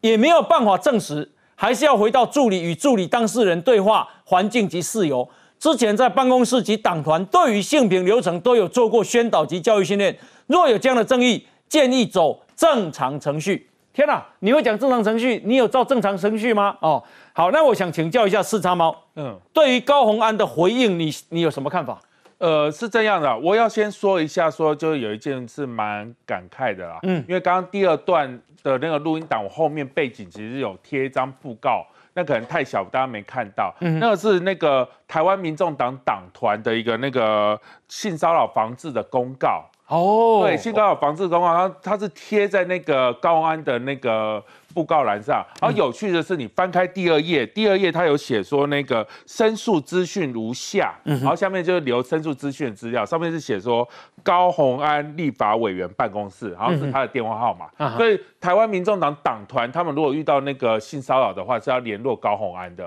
[0.00, 5.28] 也没有办法证实，还是要回到助理与助理当事人对话环境及事由。
[5.58, 10.18] 之前在办公室及党团对于性平流程都有做过宣导及教育训练。
[10.46, 13.68] 若有这样的争议，建议走正常程序。
[13.92, 15.42] 天哪，你会讲正常程序？
[15.44, 16.74] 你有照正常程序吗？
[16.80, 22.00] 哦，好，那我想请教一下四叉猫，嗯，对于高红安的回应，你你有什么看法？
[22.38, 28.28] 呃，是这样的，我要先说一下，说就有一件事蛮感慨的啦，嗯，因为刚刚第二段
[28.62, 39.64] 的那个录音档，我后面背景其实有贴一张布告，那可能太小，大家没看到，嗯，那个是那个台湾民众党党团的一个那个性骚扰防治的公告。
[39.88, 44.42] 哦，对，性骚扰防治公告，它它是贴在那个高安的那个
[44.76, 45.42] 布告栏上。
[45.58, 53.88] 然后有趣的是，你翻开第二页，第二页它有写说那个申诉资讯如下，然后下面就是留申诉资讯资料，上面是写说
[54.22, 57.96] 高鸿安立法委员办公室，然后是他的电话号码。
[57.96, 62.86] 所以台湾民众党党团他们如果遇到那个性骚扰的话，是要联络高鸿安的。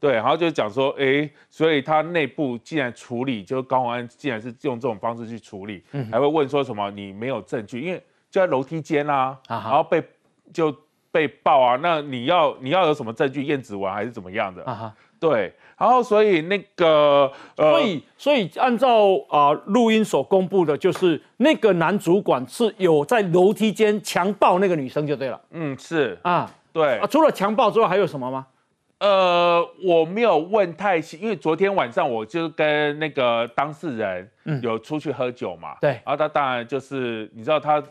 [0.00, 7.98] 对，然后就讲说，哎，所以他内部既然处理，就高宏安既然是用这种方式去处理，还会问说什么你没有证据，因为
[8.30, 10.02] 就在楼梯间啊，然后被
[10.52, 10.70] 就
[11.14, 14.64] 被爆啊，那你要你要有什么证据验指纹还是怎么样的？
[14.64, 25.40] 啊对，然后所以那个，所以所以按照啊录音所公布的，就是那个男主管是有在楼梯间强暴那个女生就对了。
[25.52, 28.46] 嗯，是啊，对啊，除了强暴之外还有什么吗？
[28.98, 34.28] 呃，我没有问太细，因为昨天晚上我就跟那个当事人
[34.62, 37.82] 有出去喝酒嘛，对，然后他当然就是你知道他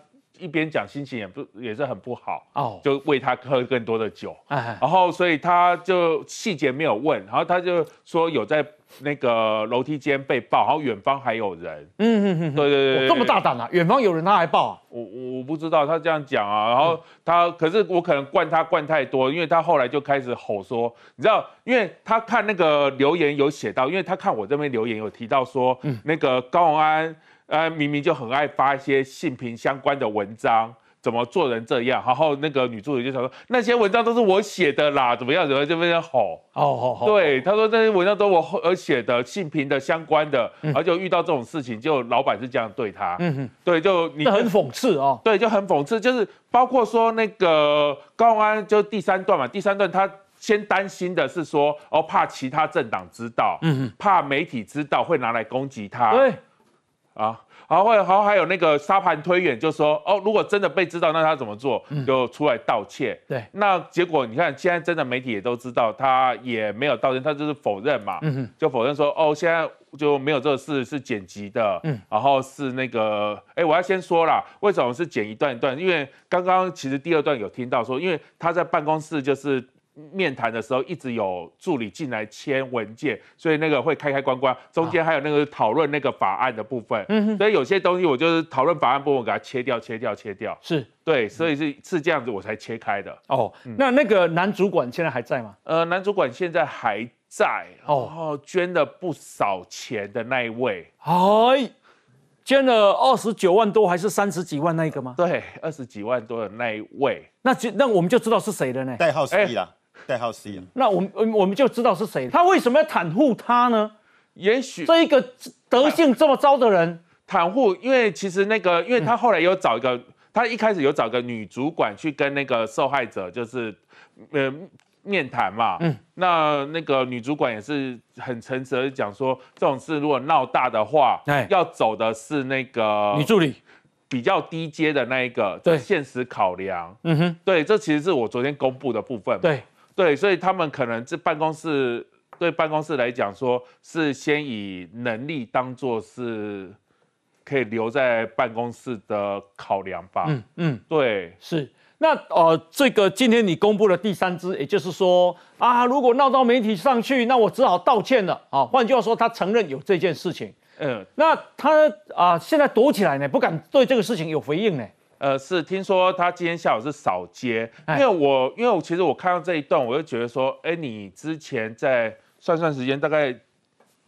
[0.43, 8.65] 一边讲心情也不也是很不好哦，就喂他喝更多的酒，然后所以他就细节没有问，然后他就说有在。
[8.99, 11.89] 那个楼梯间被爆，然后远方还有人。
[11.97, 13.67] 嗯嗯嗯，对对对，这么大胆啊！
[13.71, 14.81] 远方有人他还爆啊？
[14.89, 16.69] 我我我不知道他这样讲啊。
[16.69, 27.15] 然后他，可是我可能灌他灌太多，因为他后来就开始吼说，你知道，因为他看那个留言有写到，因为他看我这边留言有提到说，那个高永安，
[27.53, 30.73] 呃，明明就很爱发一些性平相关的文章。
[30.99, 32.01] 怎么做人这样？
[32.07, 35.45] 然后那个女助理就想说，那些文章都是我写的啦，怎么样？
[35.45, 35.67] 怎么样？
[35.67, 36.41] 就被人吼。
[36.53, 37.05] 哦，好好。
[37.05, 43.17] 对，他说那些文章都我而写的，性平的相关的，然后就遇到这种事情，就老板是这样对他。
[43.19, 45.19] 嗯哼，对，就你很讽刺哦。
[45.25, 56.13] 对，就很讽刺，就是包括说那个高安，就第三段嘛，第三段他先担心的是说，哦，怕其他政党知道，嗯哼，怕媒体知道会拿来攻击他。
[56.13, 56.33] 对，
[57.13, 57.39] 啊。
[57.69, 61.83] 然后，然后还有那个沙盘推演，就说哦，如果真的被知道，那他怎么做？
[62.05, 63.17] 就出来道歉。
[63.27, 68.19] 对，那结果你看，现在真的媒体也都知道，他也没有道歉，他就是否认嘛，
[68.59, 71.79] 就否认说哦，现在就没有这个事，是剪辑的。
[71.83, 75.75] 嗯，然后是那个，哎，我要先说啦，为什么是剪一段一段？
[75.79, 79.63] 因为刚刚其实第二段有听到说，因为他在办公室就是。
[80.11, 93.15] 面谈的时候一直有助理进来签文件，所以那个会开开关关，中间还有那个讨论那个法案的部分，嗯，所以有些东西我就是讨论法案部分给它切掉、切掉、切掉，是对，所以是是这样子我才切开的。
[93.27, 95.55] 哦，那那个男主管现在还在吗？
[95.63, 101.69] 呃，男主管现在还在，哦，捐了不少钱的那一位，哎，
[102.43, 105.13] 捐了二十九万多还是三十几万那一个吗？
[105.15, 108.97] 对，二十几万多的那一位，那就那我们就知道是谁了呢？
[108.97, 109.69] 代号 C 啦。
[110.07, 112.29] 代号 C 啊，那我们我们就知道是谁。
[112.29, 113.91] 他为什么要袒护他呢？
[114.35, 115.23] 也许这一个
[115.69, 120.01] 德性这么糟的人袒护，因为其实那个，因为他后来有找一个，
[120.33, 123.75] 他一开始有找个女主管去跟那个受害者就是
[124.31, 124.51] 呃
[125.03, 125.77] 面谈嘛。
[125.81, 125.95] 嗯。
[126.15, 133.53] 那那个女主管也是很诚实的讲说，这种事如果闹大的话，哎，要走的是那个女助理
[134.09, 136.95] 比较低阶的那一个，对，现实考量。
[137.03, 137.35] 嗯哼。
[137.45, 139.39] 对，这其实是我昨天公布的部分。
[139.39, 139.61] 对。
[139.95, 142.05] 对，所以他们可能这办公室
[142.39, 146.71] 对办公室来讲，说是先以能力当做是
[147.43, 150.25] 可以留在办公室的考量吧。
[150.27, 151.69] 嗯嗯，对，是。
[151.99, 158.65] 那呃，这个今天你公布了第三支，也就是说啊，如果闹到媒体上去，那我只好道歉了啊。
[158.65, 160.53] 换句话说，他承认有这件事情。
[160.79, 161.71] 嗯，那他
[162.13, 164.85] 啊，现在躲起来呢，不敢对这个事情有回应呢。
[165.23, 173.33] 呃，是听说他今天下午是扫街，因为我因为我其实我看到这一段，我就觉得说，哎，你之前在算算时间，大概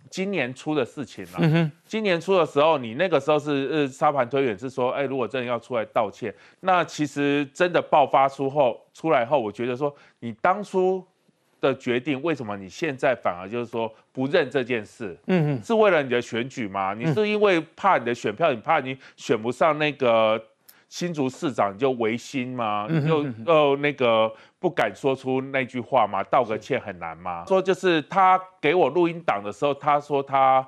[0.10, 1.38] 今年初的事情了。
[1.40, 11.02] 嗯哼，今年初的时候，你那个时候是呃沙盘推演是说，哎，如果真的要出来道歉，那其实真的爆发出后出来后，我觉得说你当初
[11.62, 15.18] 的决定，为什么你现在反而就是说不认这件事？
[15.28, 16.94] 嗯哼，是为了你的选举吗？
[16.94, 20.44] 你是因为怕你的选票，你怕你选不上那个？
[20.88, 22.88] 新竹市长就违心吗？
[23.08, 26.24] 又呃那个不敢说出那句话吗？
[26.24, 27.44] 道个歉很难吗？
[27.48, 30.66] 说就是他给我录音档的时候，他说他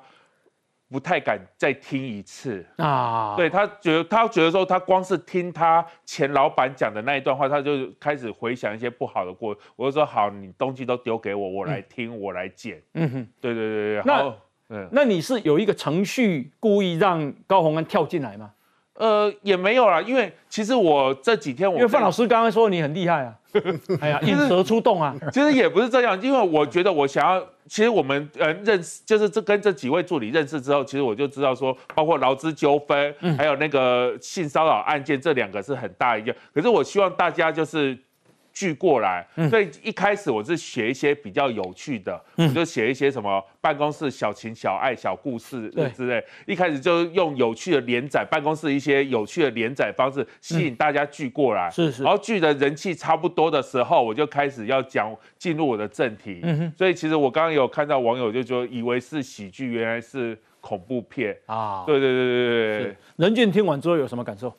[0.90, 3.34] 不太敢再听一次啊。
[3.36, 9.56] 对他觉得他觉得说他光是听他前老板讲的那一段话，他就开始回想一些不好的过。
[9.76, 12.82] 我就说好，你东西都丢给我，我来听，我来剪。
[12.94, 14.02] 嗯哼，对对对对。
[14.04, 14.34] 那
[14.70, 18.52] 嗯，那你是有一个程序故意让高鸿安跳进来吗？
[18.98, 23.32] 呃，也没有啦，因为其实我这几天，我因为范老师刚刚说你很厉害啊，
[24.02, 37.96] 哎呀，引蛇出洞啊，其实也不是这样，因为我觉得我想要，其实我们呃认识，就是这跟这几位助理认识之后，其实我就知道说，包括劳资纠纷，还有那个性骚扰案件，这两个是很大一件，可是我希望大家就是。
[38.58, 46.20] 聚过来，所以一开始我是写一些比较有趣的，我就写一些什么办公室小情小爱小故事之类。
[46.44, 51.70] 一开始就用有趣的连载，办公室一些有趣的连载方式吸引大家聚过来。
[51.70, 52.02] 是是。
[52.02, 56.40] 然后聚的人气差不多的时候，我就开始要讲进入我的正题。
[56.42, 56.72] 嗯哼。
[56.76, 61.84] 所以其实我刚刚有看到网友就说，以为是喜剧，原来是恐怖片啊。
[61.86, 62.96] 对对对对对。
[63.18, 64.52] 任俊听完之后有什么感受？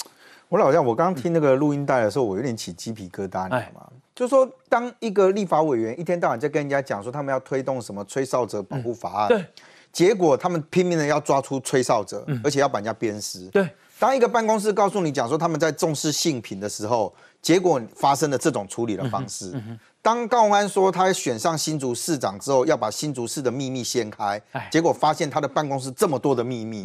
[0.50, 3.88] 我老像我刚刚听那个录音带的时候，我有点起鸡皮疙瘩，你知道吗？
[4.16, 9.46] 就是说，当一个立法委员一天到晚在跟人家讲说他们要推动什么吹哨者保护法案，对，
[9.94, 13.46] 结果他们拼命的要抓出吹哨者，而且要把人家鞭尸。
[13.50, 19.54] 对，当一个办公室告诉你讲说他们在重视性品的时候，结果发生了这种处理的方式。
[20.02, 24.42] 当高鸿安说他选上新竹市长之后要把新竹市的秘密掀开，
[24.72, 26.82] 结果发现他的办公室这么多的秘密。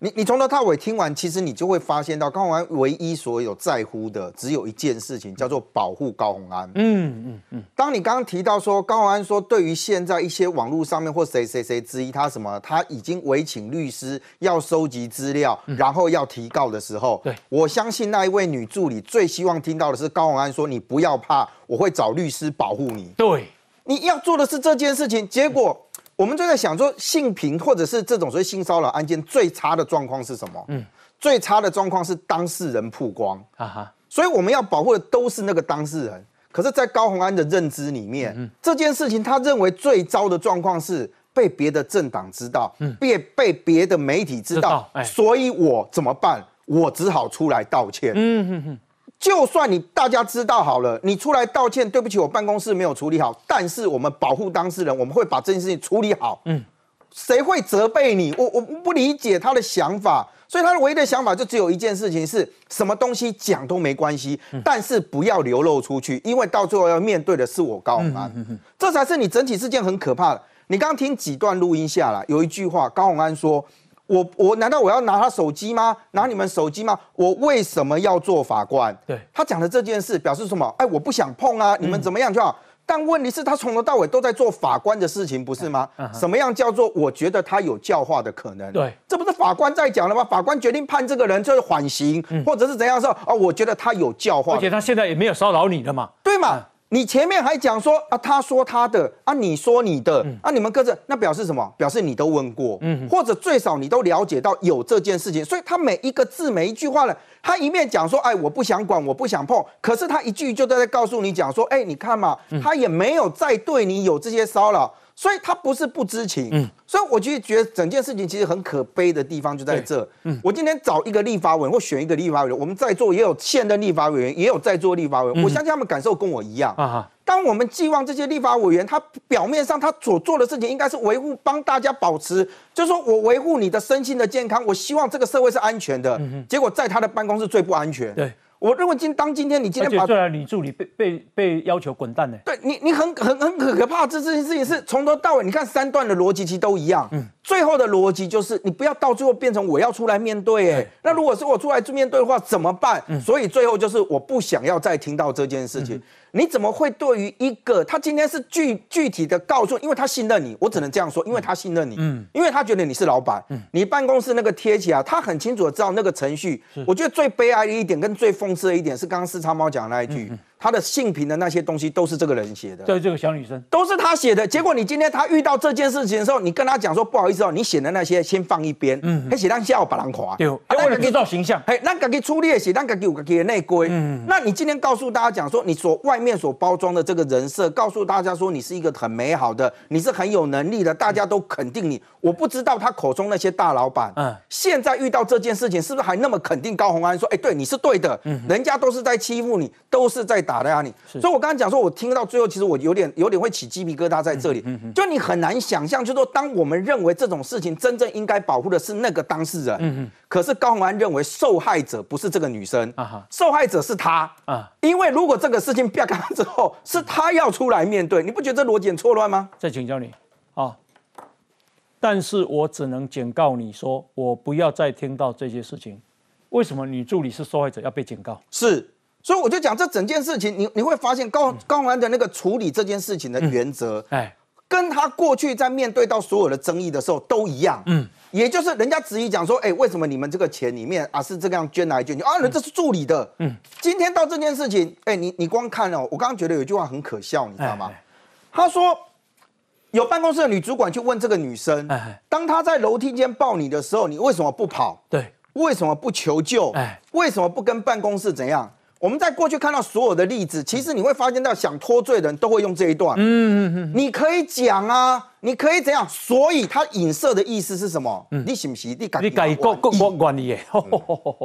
[0.00, 6.70] 你你从头到尾听完，其实你就会发现到高鸿安唯一所有在乎的只有一件事情，叫做保护高鸿安。
[6.76, 7.64] 嗯嗯嗯。
[7.74, 23.48] 当你刚刚提到说高鸿安说，对于现在一些网络上面或谁谁谁质疑他什么，他已经委请律师要收集资料，然后要提告的时候，对我相信那一位女助理最希望听到的是高鸿安说：“你不要怕，我会找律师保护你。”对，
[23.84, 25.87] 你要做的是这件事情，结果。
[26.18, 30.64] 我们就在想说，性平或者是这种所谓性骚扰案件最差的状况是什么？
[30.66, 30.84] 嗯，
[31.20, 36.26] 最差的状况是当事人曝光啊哈，所以我们要保护的都是那个当事人。
[36.50, 46.42] 可是，在高宏安的认知里面，这件事情他认为最糟的状况是被别的政党知道，被被别的媒体知道，所以我怎么办？
[46.64, 48.12] 我只好出来道歉。
[48.16, 48.78] 嗯哼哼。
[49.20, 56.40] 就算你大家知道好了，你出来道歉，对不起，我办公室没有处理好，但是我们保护当事人，我们会把这件事情处理好。
[56.44, 56.64] 嗯，
[57.12, 58.32] 谁会责备你？
[58.38, 68.32] 我我不理解他的想法，所以他的唯一的想法就只有一件事情：是什么东西讲都没关系，但是不要流露出去，因为到最后要面对的是我高宏安，
[68.78, 70.42] 这才是你整体事件很可怕的。
[70.68, 73.64] 你刚刚听几段录音下来，有一句话，高宏安说。
[74.08, 75.96] 我我难道我要拿他手机吗？
[76.10, 76.98] 拿你们手机吗？
[77.14, 78.96] 我为什么要做法官？
[79.06, 80.74] 对他讲的这件事表示什么？
[80.78, 82.58] 哎，我不想碰啊，你们怎么样就好。
[82.86, 85.86] 但问题是，他从头到尾都在做法官的事情，不是吗？
[86.10, 88.72] 什么样叫做我觉得他有教化的可能？
[88.72, 90.24] 对，这不是法官在讲了吗？
[90.24, 93.14] 法官决定判这个人就是缓刑，或者是怎样说？
[93.26, 96.64] 哦，我觉得他有教化，而且他现在也没有骚扰你的嘛，对嘛？
[96.90, 101.70] 你前面还讲说啊，他说他的啊，你说你的啊，你们各自那表示什么？
[101.76, 114.94] 表示你都问过，嗯，或者最少你都了解到有这件事情，所以他每一个字每一句话呢，他一面讲说，哎，我不想管，我不想碰，可是他一句就在告诉你讲说，哎，你看嘛，他也没有再对你有这些骚扰。
[115.18, 120.08] 所以他不是不知情，嗯，所以我就觉得整件事情其实很可悲的地方就在这。
[120.22, 126.72] 嗯，我今天找一个立法委员或选一个立法委员，我们在座也有现任立法委员，也有在座立法委员，我相信他们感受跟我一样。
[126.76, 136.18] 啊当我们寄望这些立法委员，他表面上他所做的事情应该是维护帮大家保持，就是说我维护你的身心的健康，我希望这个社会是安全的。
[136.48, 138.14] 结果在他的办公室最不安全。
[138.14, 138.32] 对。
[138.58, 142.36] 我认为今当今天你今天把对女助理被被被要求滚蛋呢？
[142.44, 147.08] 对你你很很很可可怕，这这件事情是从头到尾，你看三段的逻辑其实都一样。
[147.12, 153.02] 嗯，最后的逻辑就是你不要到最后变成我要出来面对，哎，那如果是我出来面对的话怎么办？
[153.20, 156.00] 所以最后就是我不想要再听到这件事情。
[156.32, 166.62] 你怎么会对于一个他今天是具具体的告诉，因为他信任你，我只能这样说，因为他信任你，嗯，因为他觉得你是老板，嗯，你办公室那个贴起来，他很清楚的知道那个程序。
[166.86, 170.30] 我觉得最悲哀的一点跟最讽刺的一点是刚刚四叉猫讲的那一句。
[170.58, 173.62] 他的性评的那些东西都是这个人写的，对这个小女生。
[173.70, 174.46] 都是他写的。
[174.46, 192.02] 结果你今天他遇到这件事情的时候，你跟他讲说不好意思哦，你写的那些先放一边，嗯，写让下午把人垮，对，为了制造形象，嘿，那个给出列写，那自己有自己的内规，嗯，那你今天告诉大家讲说，你所外面所包装的这个人设，告诉大家说你是一个很美好的，你是很有能力的，大家都肯定你。
[192.20, 201.24] 我不知道他口中那些大老板，嗯，现在遇到这件事情，是不是还那么肯定高红安说，哎，对，你是对的，嗯，人家都是在欺负你，都是在打的压你，所以。
[201.26, 204.62] 我刚刚讲说，我听到最后，其实我有点有点会起鸡皮疙瘩在这里。
[204.64, 214.72] 嗯就你很难想象，就说当我们认为这种事情真正应该保护的是那个当事人，嗯可是高宏安认为受害者不是这个女生，啊受害者是他啊。
[214.80, 219.50] 因为如果这个事情变开之后，是他要出来面对，你不觉得这逻辑很错乱吗？
[219.58, 220.10] 再请教你
[220.54, 220.74] 啊，
[222.00, 226.00] 但是我只能警告你说，我不要再听到这些事情。
[226.48, 228.40] 为什么女助理是受害者要被警告？
[228.50, 228.88] 是。
[229.22, 234.34] 所以我就讲这整件事情，你你会发现高高安的那个处理这件事情的原则，哎，
[234.66, 242.38] 跟他过去在面对到所有的争议的时候都一样，嗯，也就是人家质疑讲说，哎，为什么你们这个钱里面啊是这样捐来捐去啊？
[242.50, 247.90] 这是助理的，嗯，今天到这件事情，哎，你你光看哦，我刚刚觉得有一句话很可笑，你知道吗？
[248.52, 248.96] 他说
[249.90, 251.88] 有办公室的女主管去问这个女生，
[252.28, 255.02] 当她在楼梯间抱你的时候，你为什么不跑？
[255.08, 256.70] 对，为什么不求救？
[256.72, 258.70] 哎，为什么不跟办公室怎样？
[258.98, 263.14] 我们在过去看到所有的例子，其实你会发现到想脱罪的人都会用这一段。
[263.18, 265.24] 嗯嗯嗯，你可以讲啊。
[265.40, 266.06] 你可以怎样？
[266.08, 268.26] 所以他影射的意思是什么？
[268.46, 268.96] 你信不信？
[268.98, 270.60] 你改你改过过过管理耶？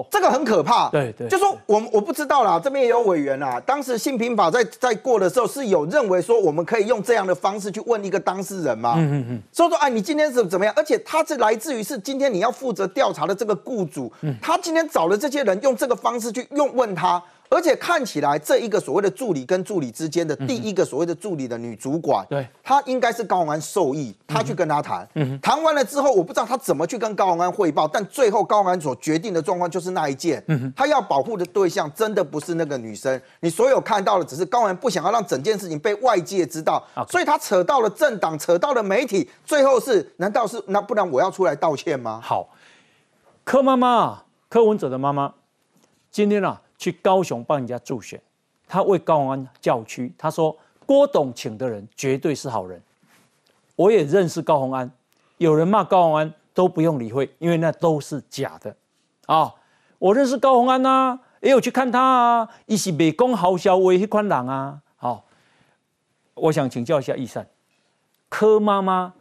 [0.09, 0.89] 这个很可怕。
[0.89, 3.59] 对对，就说我我不知道啦，这边也有委员啦。
[3.65, 8.95] 当时性平法在在过的时候，是有认为说我们可以用这样的方式去问一个当事人吗？
[8.97, 9.41] 嗯嗯嗯。
[9.51, 10.73] 所以说，哎，你今天是怎么样？
[10.75, 17.21] 而且他是来自于是今天你要负责调查的这个雇主，他今天找了这些人用这个方式去用问他。
[17.49, 25.09] 而且看起来，这一个所谓的助理跟助理之间的第一个所谓的助理的女主管，对，她应该是高宏安受益，他去跟他谈，
[25.41, 30.43] 谈完了之后，我不知道他怎么去跟高宏安汇报，但最后高宏安所决定的状况就是那一件，
[30.75, 42.19] 他要保护的对象真的不是那个女生，你所有看到的只是高宏安不想要让整件事情被外界知道，所以他扯到了政党，扯到了媒体，最后是难道是那不然我要出来道歉吗？
[42.21, 42.49] 好，
[43.43, 45.33] 柯妈妈，柯文哲的妈妈，
[46.11, 46.59] 今天啊。
[46.75, 48.21] 去高雄帮人家助选，
[48.67, 50.13] 他为高安叫屈。
[50.17, 50.53] 他说
[50.85, 52.81] 郭董请的人绝对是好人。
[53.75, 54.91] 我也认识高鸿安，
[55.37, 58.75] 有人骂高鸿安都不用理会，因为那都是假的
[59.25, 59.53] 啊。
[59.99, 64.79] 我认识高鸿安呐，也有去看他啊，伊是美工豪销为一款人啊。
[64.97, 65.25] 好，
[66.33, 67.47] 我想请教一下易善，
[68.29, 69.13] 柯妈妈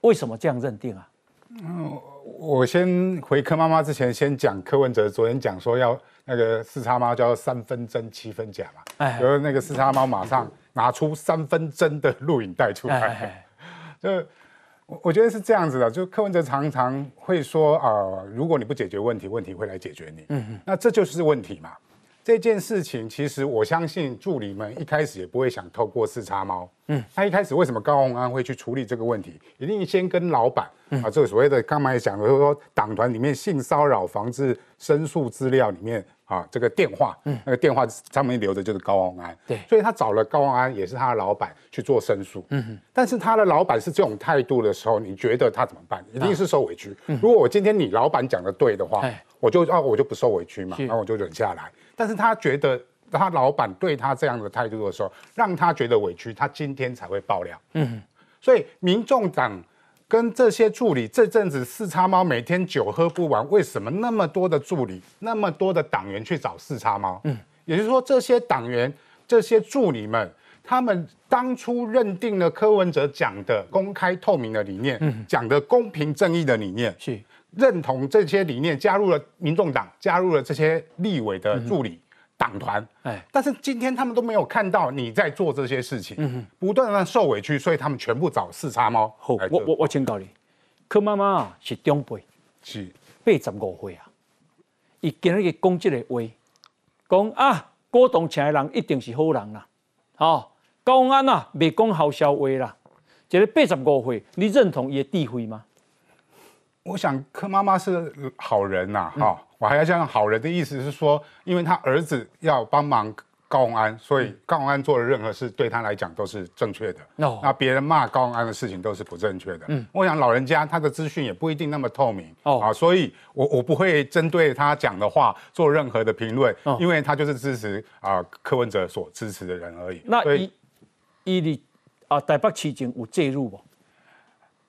[0.00, 1.08] 为什么这样认定啊？
[1.50, 1.98] 嗯，
[2.38, 13.43] 我先回柯妈妈之前，先讲柯文哲昨天讲说要那个四叉猫叫三分真七分假嘛，哎，然后那个四叉猫马上拿出三分真的录影带出来，
[14.04, 14.26] 就
[14.86, 21.70] 我我觉得是这样子的，就柯文哲常常会说啊，如果你不解决问题，问题会来解决你，嗯那这就是问题嘛。
[22.22, 29.38] 这件事情其实我相信助理们一开始也不会想透过四叉猫，嗯，他一开始为什么高鸿安会去处理这个问题？
[29.58, 30.66] 一定先跟老板
[31.02, 46.04] 啊，这个所谓的刚才讲的，就是说党团里面性骚扰防治申诉资料里面啊，这个电话，嗯，那个电话上面留的就是高鸿安，对，所以他找了高鸿安，也是他的老板去做申诉，嗯，但是他的老板是这种态度的时候，你觉得他怎么办？
[46.12, 46.96] 一定是受委屈。
[47.06, 49.04] 如果我今天你老板讲的对的话，
[49.38, 51.70] 我就啊我就不受委屈嘛，那我就忍下来。
[51.94, 57.60] 但是他觉得他老板对他这样的态度的时候，让他觉得委屈，他今天才会爆料。
[57.74, 58.02] 嗯，
[58.40, 59.62] 所以民众党
[60.08, 67.20] 跟这些助理这阵子四叉猫每天酒喝不完，为什么那么多的助理、那么多的党员去找四叉猫？
[67.24, 68.92] 嗯，也就是说这些党员、
[69.26, 70.30] 这些助理们，
[70.62, 77.18] 他们当初认定了柯文哲讲的公开透明的理念，讲的公平正义的理念是。
[77.56, 82.00] 认同这些理念，加入了民众党，加入了这些立委的助理
[82.36, 82.86] 党团。
[83.02, 89.14] 哎，但是今天他们都没有看到你在做这些事情，不断的受委屈，所以他们全部找四叉猫。
[89.18, 90.28] 好，我我我警告你，
[90.88, 92.24] 柯妈妈是长辈，
[92.62, 92.92] 是
[93.24, 94.08] 八十五岁啊，
[95.00, 96.22] 伊今日讲这个话，
[97.08, 99.66] 讲啊，郭董请的人一定是好人啦。
[100.16, 102.76] 好，高安啊，未讲好笑话啦。
[103.30, 105.64] 一个八十五岁，你认同伊的地位吗？
[106.84, 113.14] 我想柯妈妈是好人呐，哈，我还要加上好人的意思是说，因为他儿子要帮忙
[113.46, 117.00] 高鸿安，所以高鸿安做的任何事对他来讲都是正确的。
[117.16, 119.66] 那别人骂高鸿安的事情都是不正确的。
[119.68, 122.34] 嗯，我想老人家他的资讯也不一定那么透明。
[122.42, 130.02] 哦，啊，所以我我不会针对他讲的话做任何的评论，因为他就是支持啊柯文哲所支持的人而已。
[130.04, 130.52] 那伊
[131.22, 131.62] 伊的
[132.08, 133.60] 啊台北市政有介入不？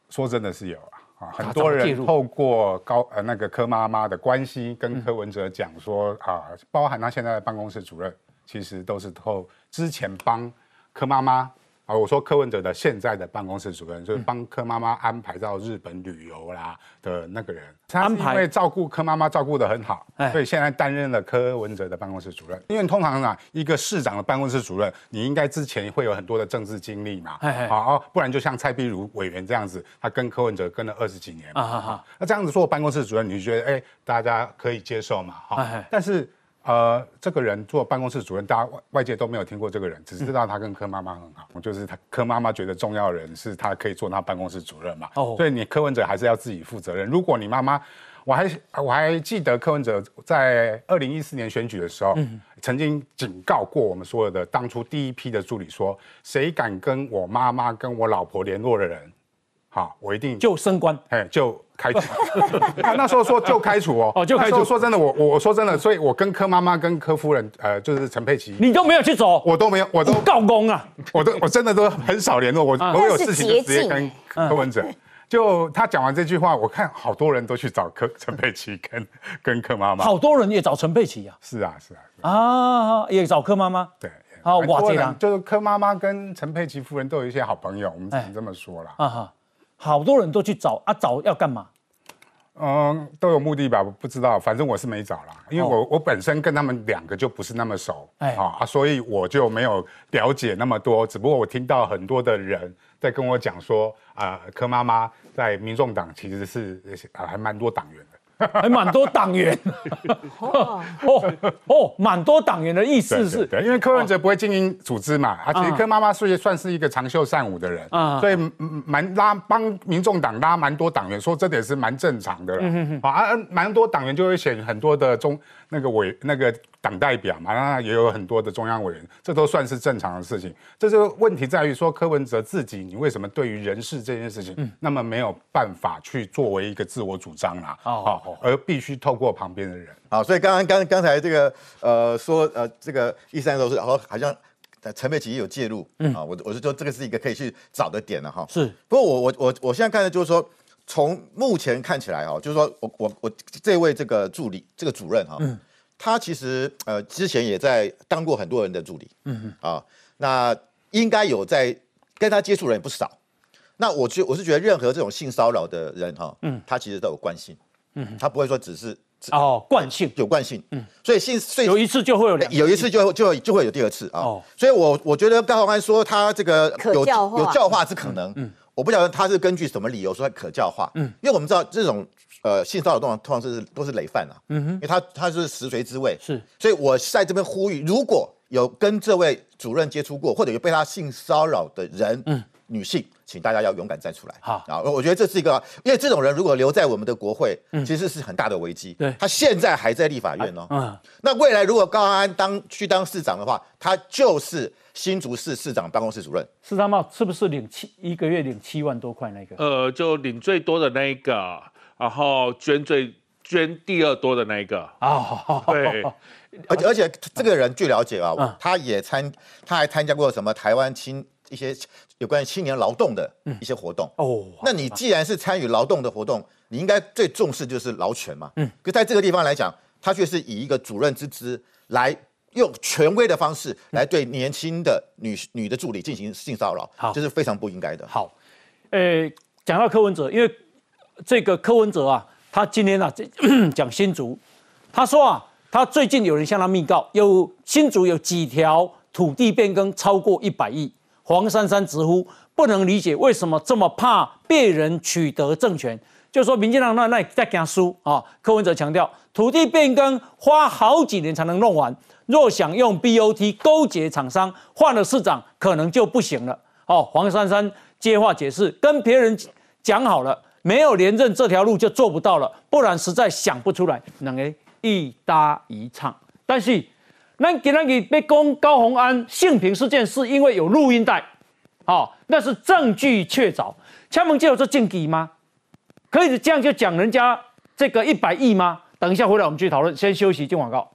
[0.10, 0.78] 说真的是有。
[0.78, 10.52] 啊，很多人透过高呃那个柯妈妈的关系跟柯文哲讲说啊，包含他现在的办公室主任，其实都是透之前帮
[10.94, 11.52] 柯妈妈。
[11.86, 22.60] 啊，我说柯文哲的现在的办公室主任就是帮柯妈妈安排到日本旅游啦的那个人，他是因为照顾柯妈妈照顾的很好，所以现在担任了柯文哲的办公室主任。
[22.68, 27.38] 因为通常啊，一个市长的办公室主任，你应该之前会有很多的政治经历嘛，
[27.70, 36.28] 好，不然就像蔡碧如委员这样子，他跟柯文哲跟了二十几年嘛，那这样子做办公室主任，你就觉得哎，大家可以接受嘛，哈，但是。
[36.66, 41.48] 呃，这个人做办公室主任，大家外外界都没有听过这个人，只知道他跟柯妈妈很好。
[41.62, 45.08] 就是他柯妈妈觉得重要的人是他可以做他办公室主任嘛。
[45.14, 47.08] 哦，所以你柯文哲还是要自己负责任。
[47.08, 47.80] 如果你妈妈，
[48.24, 48.50] 我还
[48.84, 52.18] 我还记得柯文哲在二零一四年选举的时候，
[52.64, 59.14] 曾经警告过我们所有的当初第一批的助理说，谁敢跟我妈妈跟我老婆联络的人，
[59.70, 61.64] 好，我一定就升官，哎，就。
[61.78, 62.00] 开除，
[62.96, 64.64] 那时候说就开除哦，哦就开除。
[64.64, 74.84] 说真的，我我我说真的，所以我跟柯妈妈跟柯夫人，呃，就是陈佩琪，你都没有去走，我都没有，我都告公啊，我都我真的都很少联络，我我有事情就直接跟柯文哲。
[75.28, 79.08] 就他讲完这句话，我看好多人都去找柯 陈佩琪跟
[79.42, 82.32] 跟柯妈妈，好多人也找陈佩琪呀，是啊是啊，
[83.02, 83.06] 啊。
[83.10, 84.10] 也找柯妈妈，对，
[84.44, 89.34] 好哇这样，就是柯妈妈跟陈佩琪夫人都有一些好朋友，我们只能这么说了，啊哈。
[89.86, 91.68] 好多人都去找啊，找要干嘛？
[92.58, 93.84] 嗯，都有目的吧？
[93.84, 101.06] 不知道，反正我是没找了，因为我我本身跟他们两个就不是那么熟，哎啊，所以我就没有了解那么多。
[101.06, 106.82] 只不过我听到很多的人在跟我讲说，啊，柯妈妈在民众党其实是
[107.12, 108.15] 啊，还蛮多党员的。
[108.38, 109.58] 还蛮多党员，
[110.40, 110.82] 哦。
[111.68, 118.38] 哦，蛮多党员的意思是，对，因为柯文哲不会经营组织嘛，而且柯妈妈是算是一个长袖善舞的人，啊，所以
[118.86, 126.54] 蛮拉帮民众党拉蛮多党员，说这点是蛮正常的，嗯啊，蛮多党员就会选很多的中那个委那个。
[126.86, 130.54] 党代表嘛，那也有很多的中央委员，这都算是正常的事情。
[130.78, 137.76] 这是问题在于说柯文哲自己，你为什么对于人事这件事情，那么没有办法去作为一个自我主张啊？
[137.86, 139.88] 哦，而必须透过旁边的人。
[140.12, 144.32] 好，所以刚刚刚刚才这个呃说呃这个一三都是，然后好像
[144.94, 148.46] 陈佩琪也有介入嗯啊，我我是说这个是一个可以去找的点了哈。
[148.48, 150.48] 是，不过我我我我现在看的就是说，
[150.86, 153.32] 从目前看起来哈，就是说我我我
[153.64, 155.40] 这位这个助理这个主任哈。
[155.98, 159.84] 他其实呃之前也在当过很多人的助理，嗯啊，
[160.18, 160.56] 那
[160.92, 161.76] 应该有在
[162.18, 163.10] 跟他接触人也不少。
[163.78, 167.56] 那我觉我是觉得任何这种性骚扰的人哈，嗯，他其实都有惯性，
[167.96, 168.98] 嗯，他不会说只是
[169.32, 170.10] 哦惯性。
[170.16, 177.06] 有惯性，嗯，所以性所以有一次就会有两有一次就就就会有第二次啊，哦，所以我我觉得高宏安说他这个有有
[177.52, 182.08] 教化之可能，嗯，我不晓得他是根据什么理由说可教化，嗯，因为我们知道这种
[182.46, 192.44] 呃性骚扰动通常是都是累犯啊，嗯哼，因为他他是食髓知味，是，所以我在这边呼吁，如果有跟这位主任接触过或者有被他性骚扰的人，嗯。
[192.68, 194.34] 女性，请大家要勇敢站出来。
[194.40, 198.96] 好啊，我觉得这是一个，因为这种人如果留在我们的国会，其实是很大的危机。
[198.96, 200.66] 对，他现在还在立法院哦。
[200.72, 206.44] 嗯，那未来如果高安当去当市长的话，他就是新竹市市长办公室主任。
[206.64, 209.56] 市长帽是不是领七一个月领七万多块那个？
[209.64, 211.62] 呃，就领最多的那一个，
[211.98, 214.82] 然后捐最捐第二多的那一个。
[215.00, 216.04] 啊，对，
[216.68, 219.32] 而且而且这个人据了解啊，他也参，
[219.66, 221.26] 他还参加过什么台湾青。
[221.52, 221.76] 一些
[222.18, 223.32] 有关于青年劳动的
[223.62, 228.52] 一些活动哦，那你既然是参与劳动的活动，你应该最重视就是劳权嘛。
[228.56, 229.72] 嗯，可在这个地方来讲，
[230.02, 232.18] 他却是以一个主任之姿来
[232.54, 238.08] 用权威的方式来对年轻的女女的助理进行性骚扰，好，这是非常不应该的。
[238.08, 238.36] 好，
[238.90, 239.32] 呃，
[239.64, 240.52] 讲到柯文哲，因为
[241.26, 243.12] 这个柯文哲啊，他今天啊
[243.76, 244.38] 讲新竹，
[244.92, 250.92] 他说啊，他最近有人向他密告，有新竹有几条土地变更超过一百亿。
[251.24, 256.00] 黄珊珊直呼不能理解为什么这么怕别人取得政权，
[256.32, 258.24] 就说民进党那那在给他输啊。
[258.42, 261.96] 柯文哲强调，土地变更花好几年才能弄完，
[262.28, 266.60] 若想用 BOT 勾结厂商，换了市长可能就不行了。
[266.86, 269.36] 哦，黄珊珊接话解释，跟别人
[269.82, 274.52] 讲好了，没有连任这条路就做不到了，不然实在想不出来，两个
[274.82, 276.14] 一搭一唱，
[276.48, 276.84] 但是。
[277.38, 281.22] 那给那个被攻高洪安性平事件，是因为有录音带，
[281.84, 283.74] 好，那是证据确凿。
[284.10, 285.30] 敲门就有这禁忌吗？
[286.10, 287.38] 可以这样就讲人家
[287.76, 288.84] 这个一百亿吗？
[289.00, 290.90] 等一下回来我们继续讨论，先休息进广告。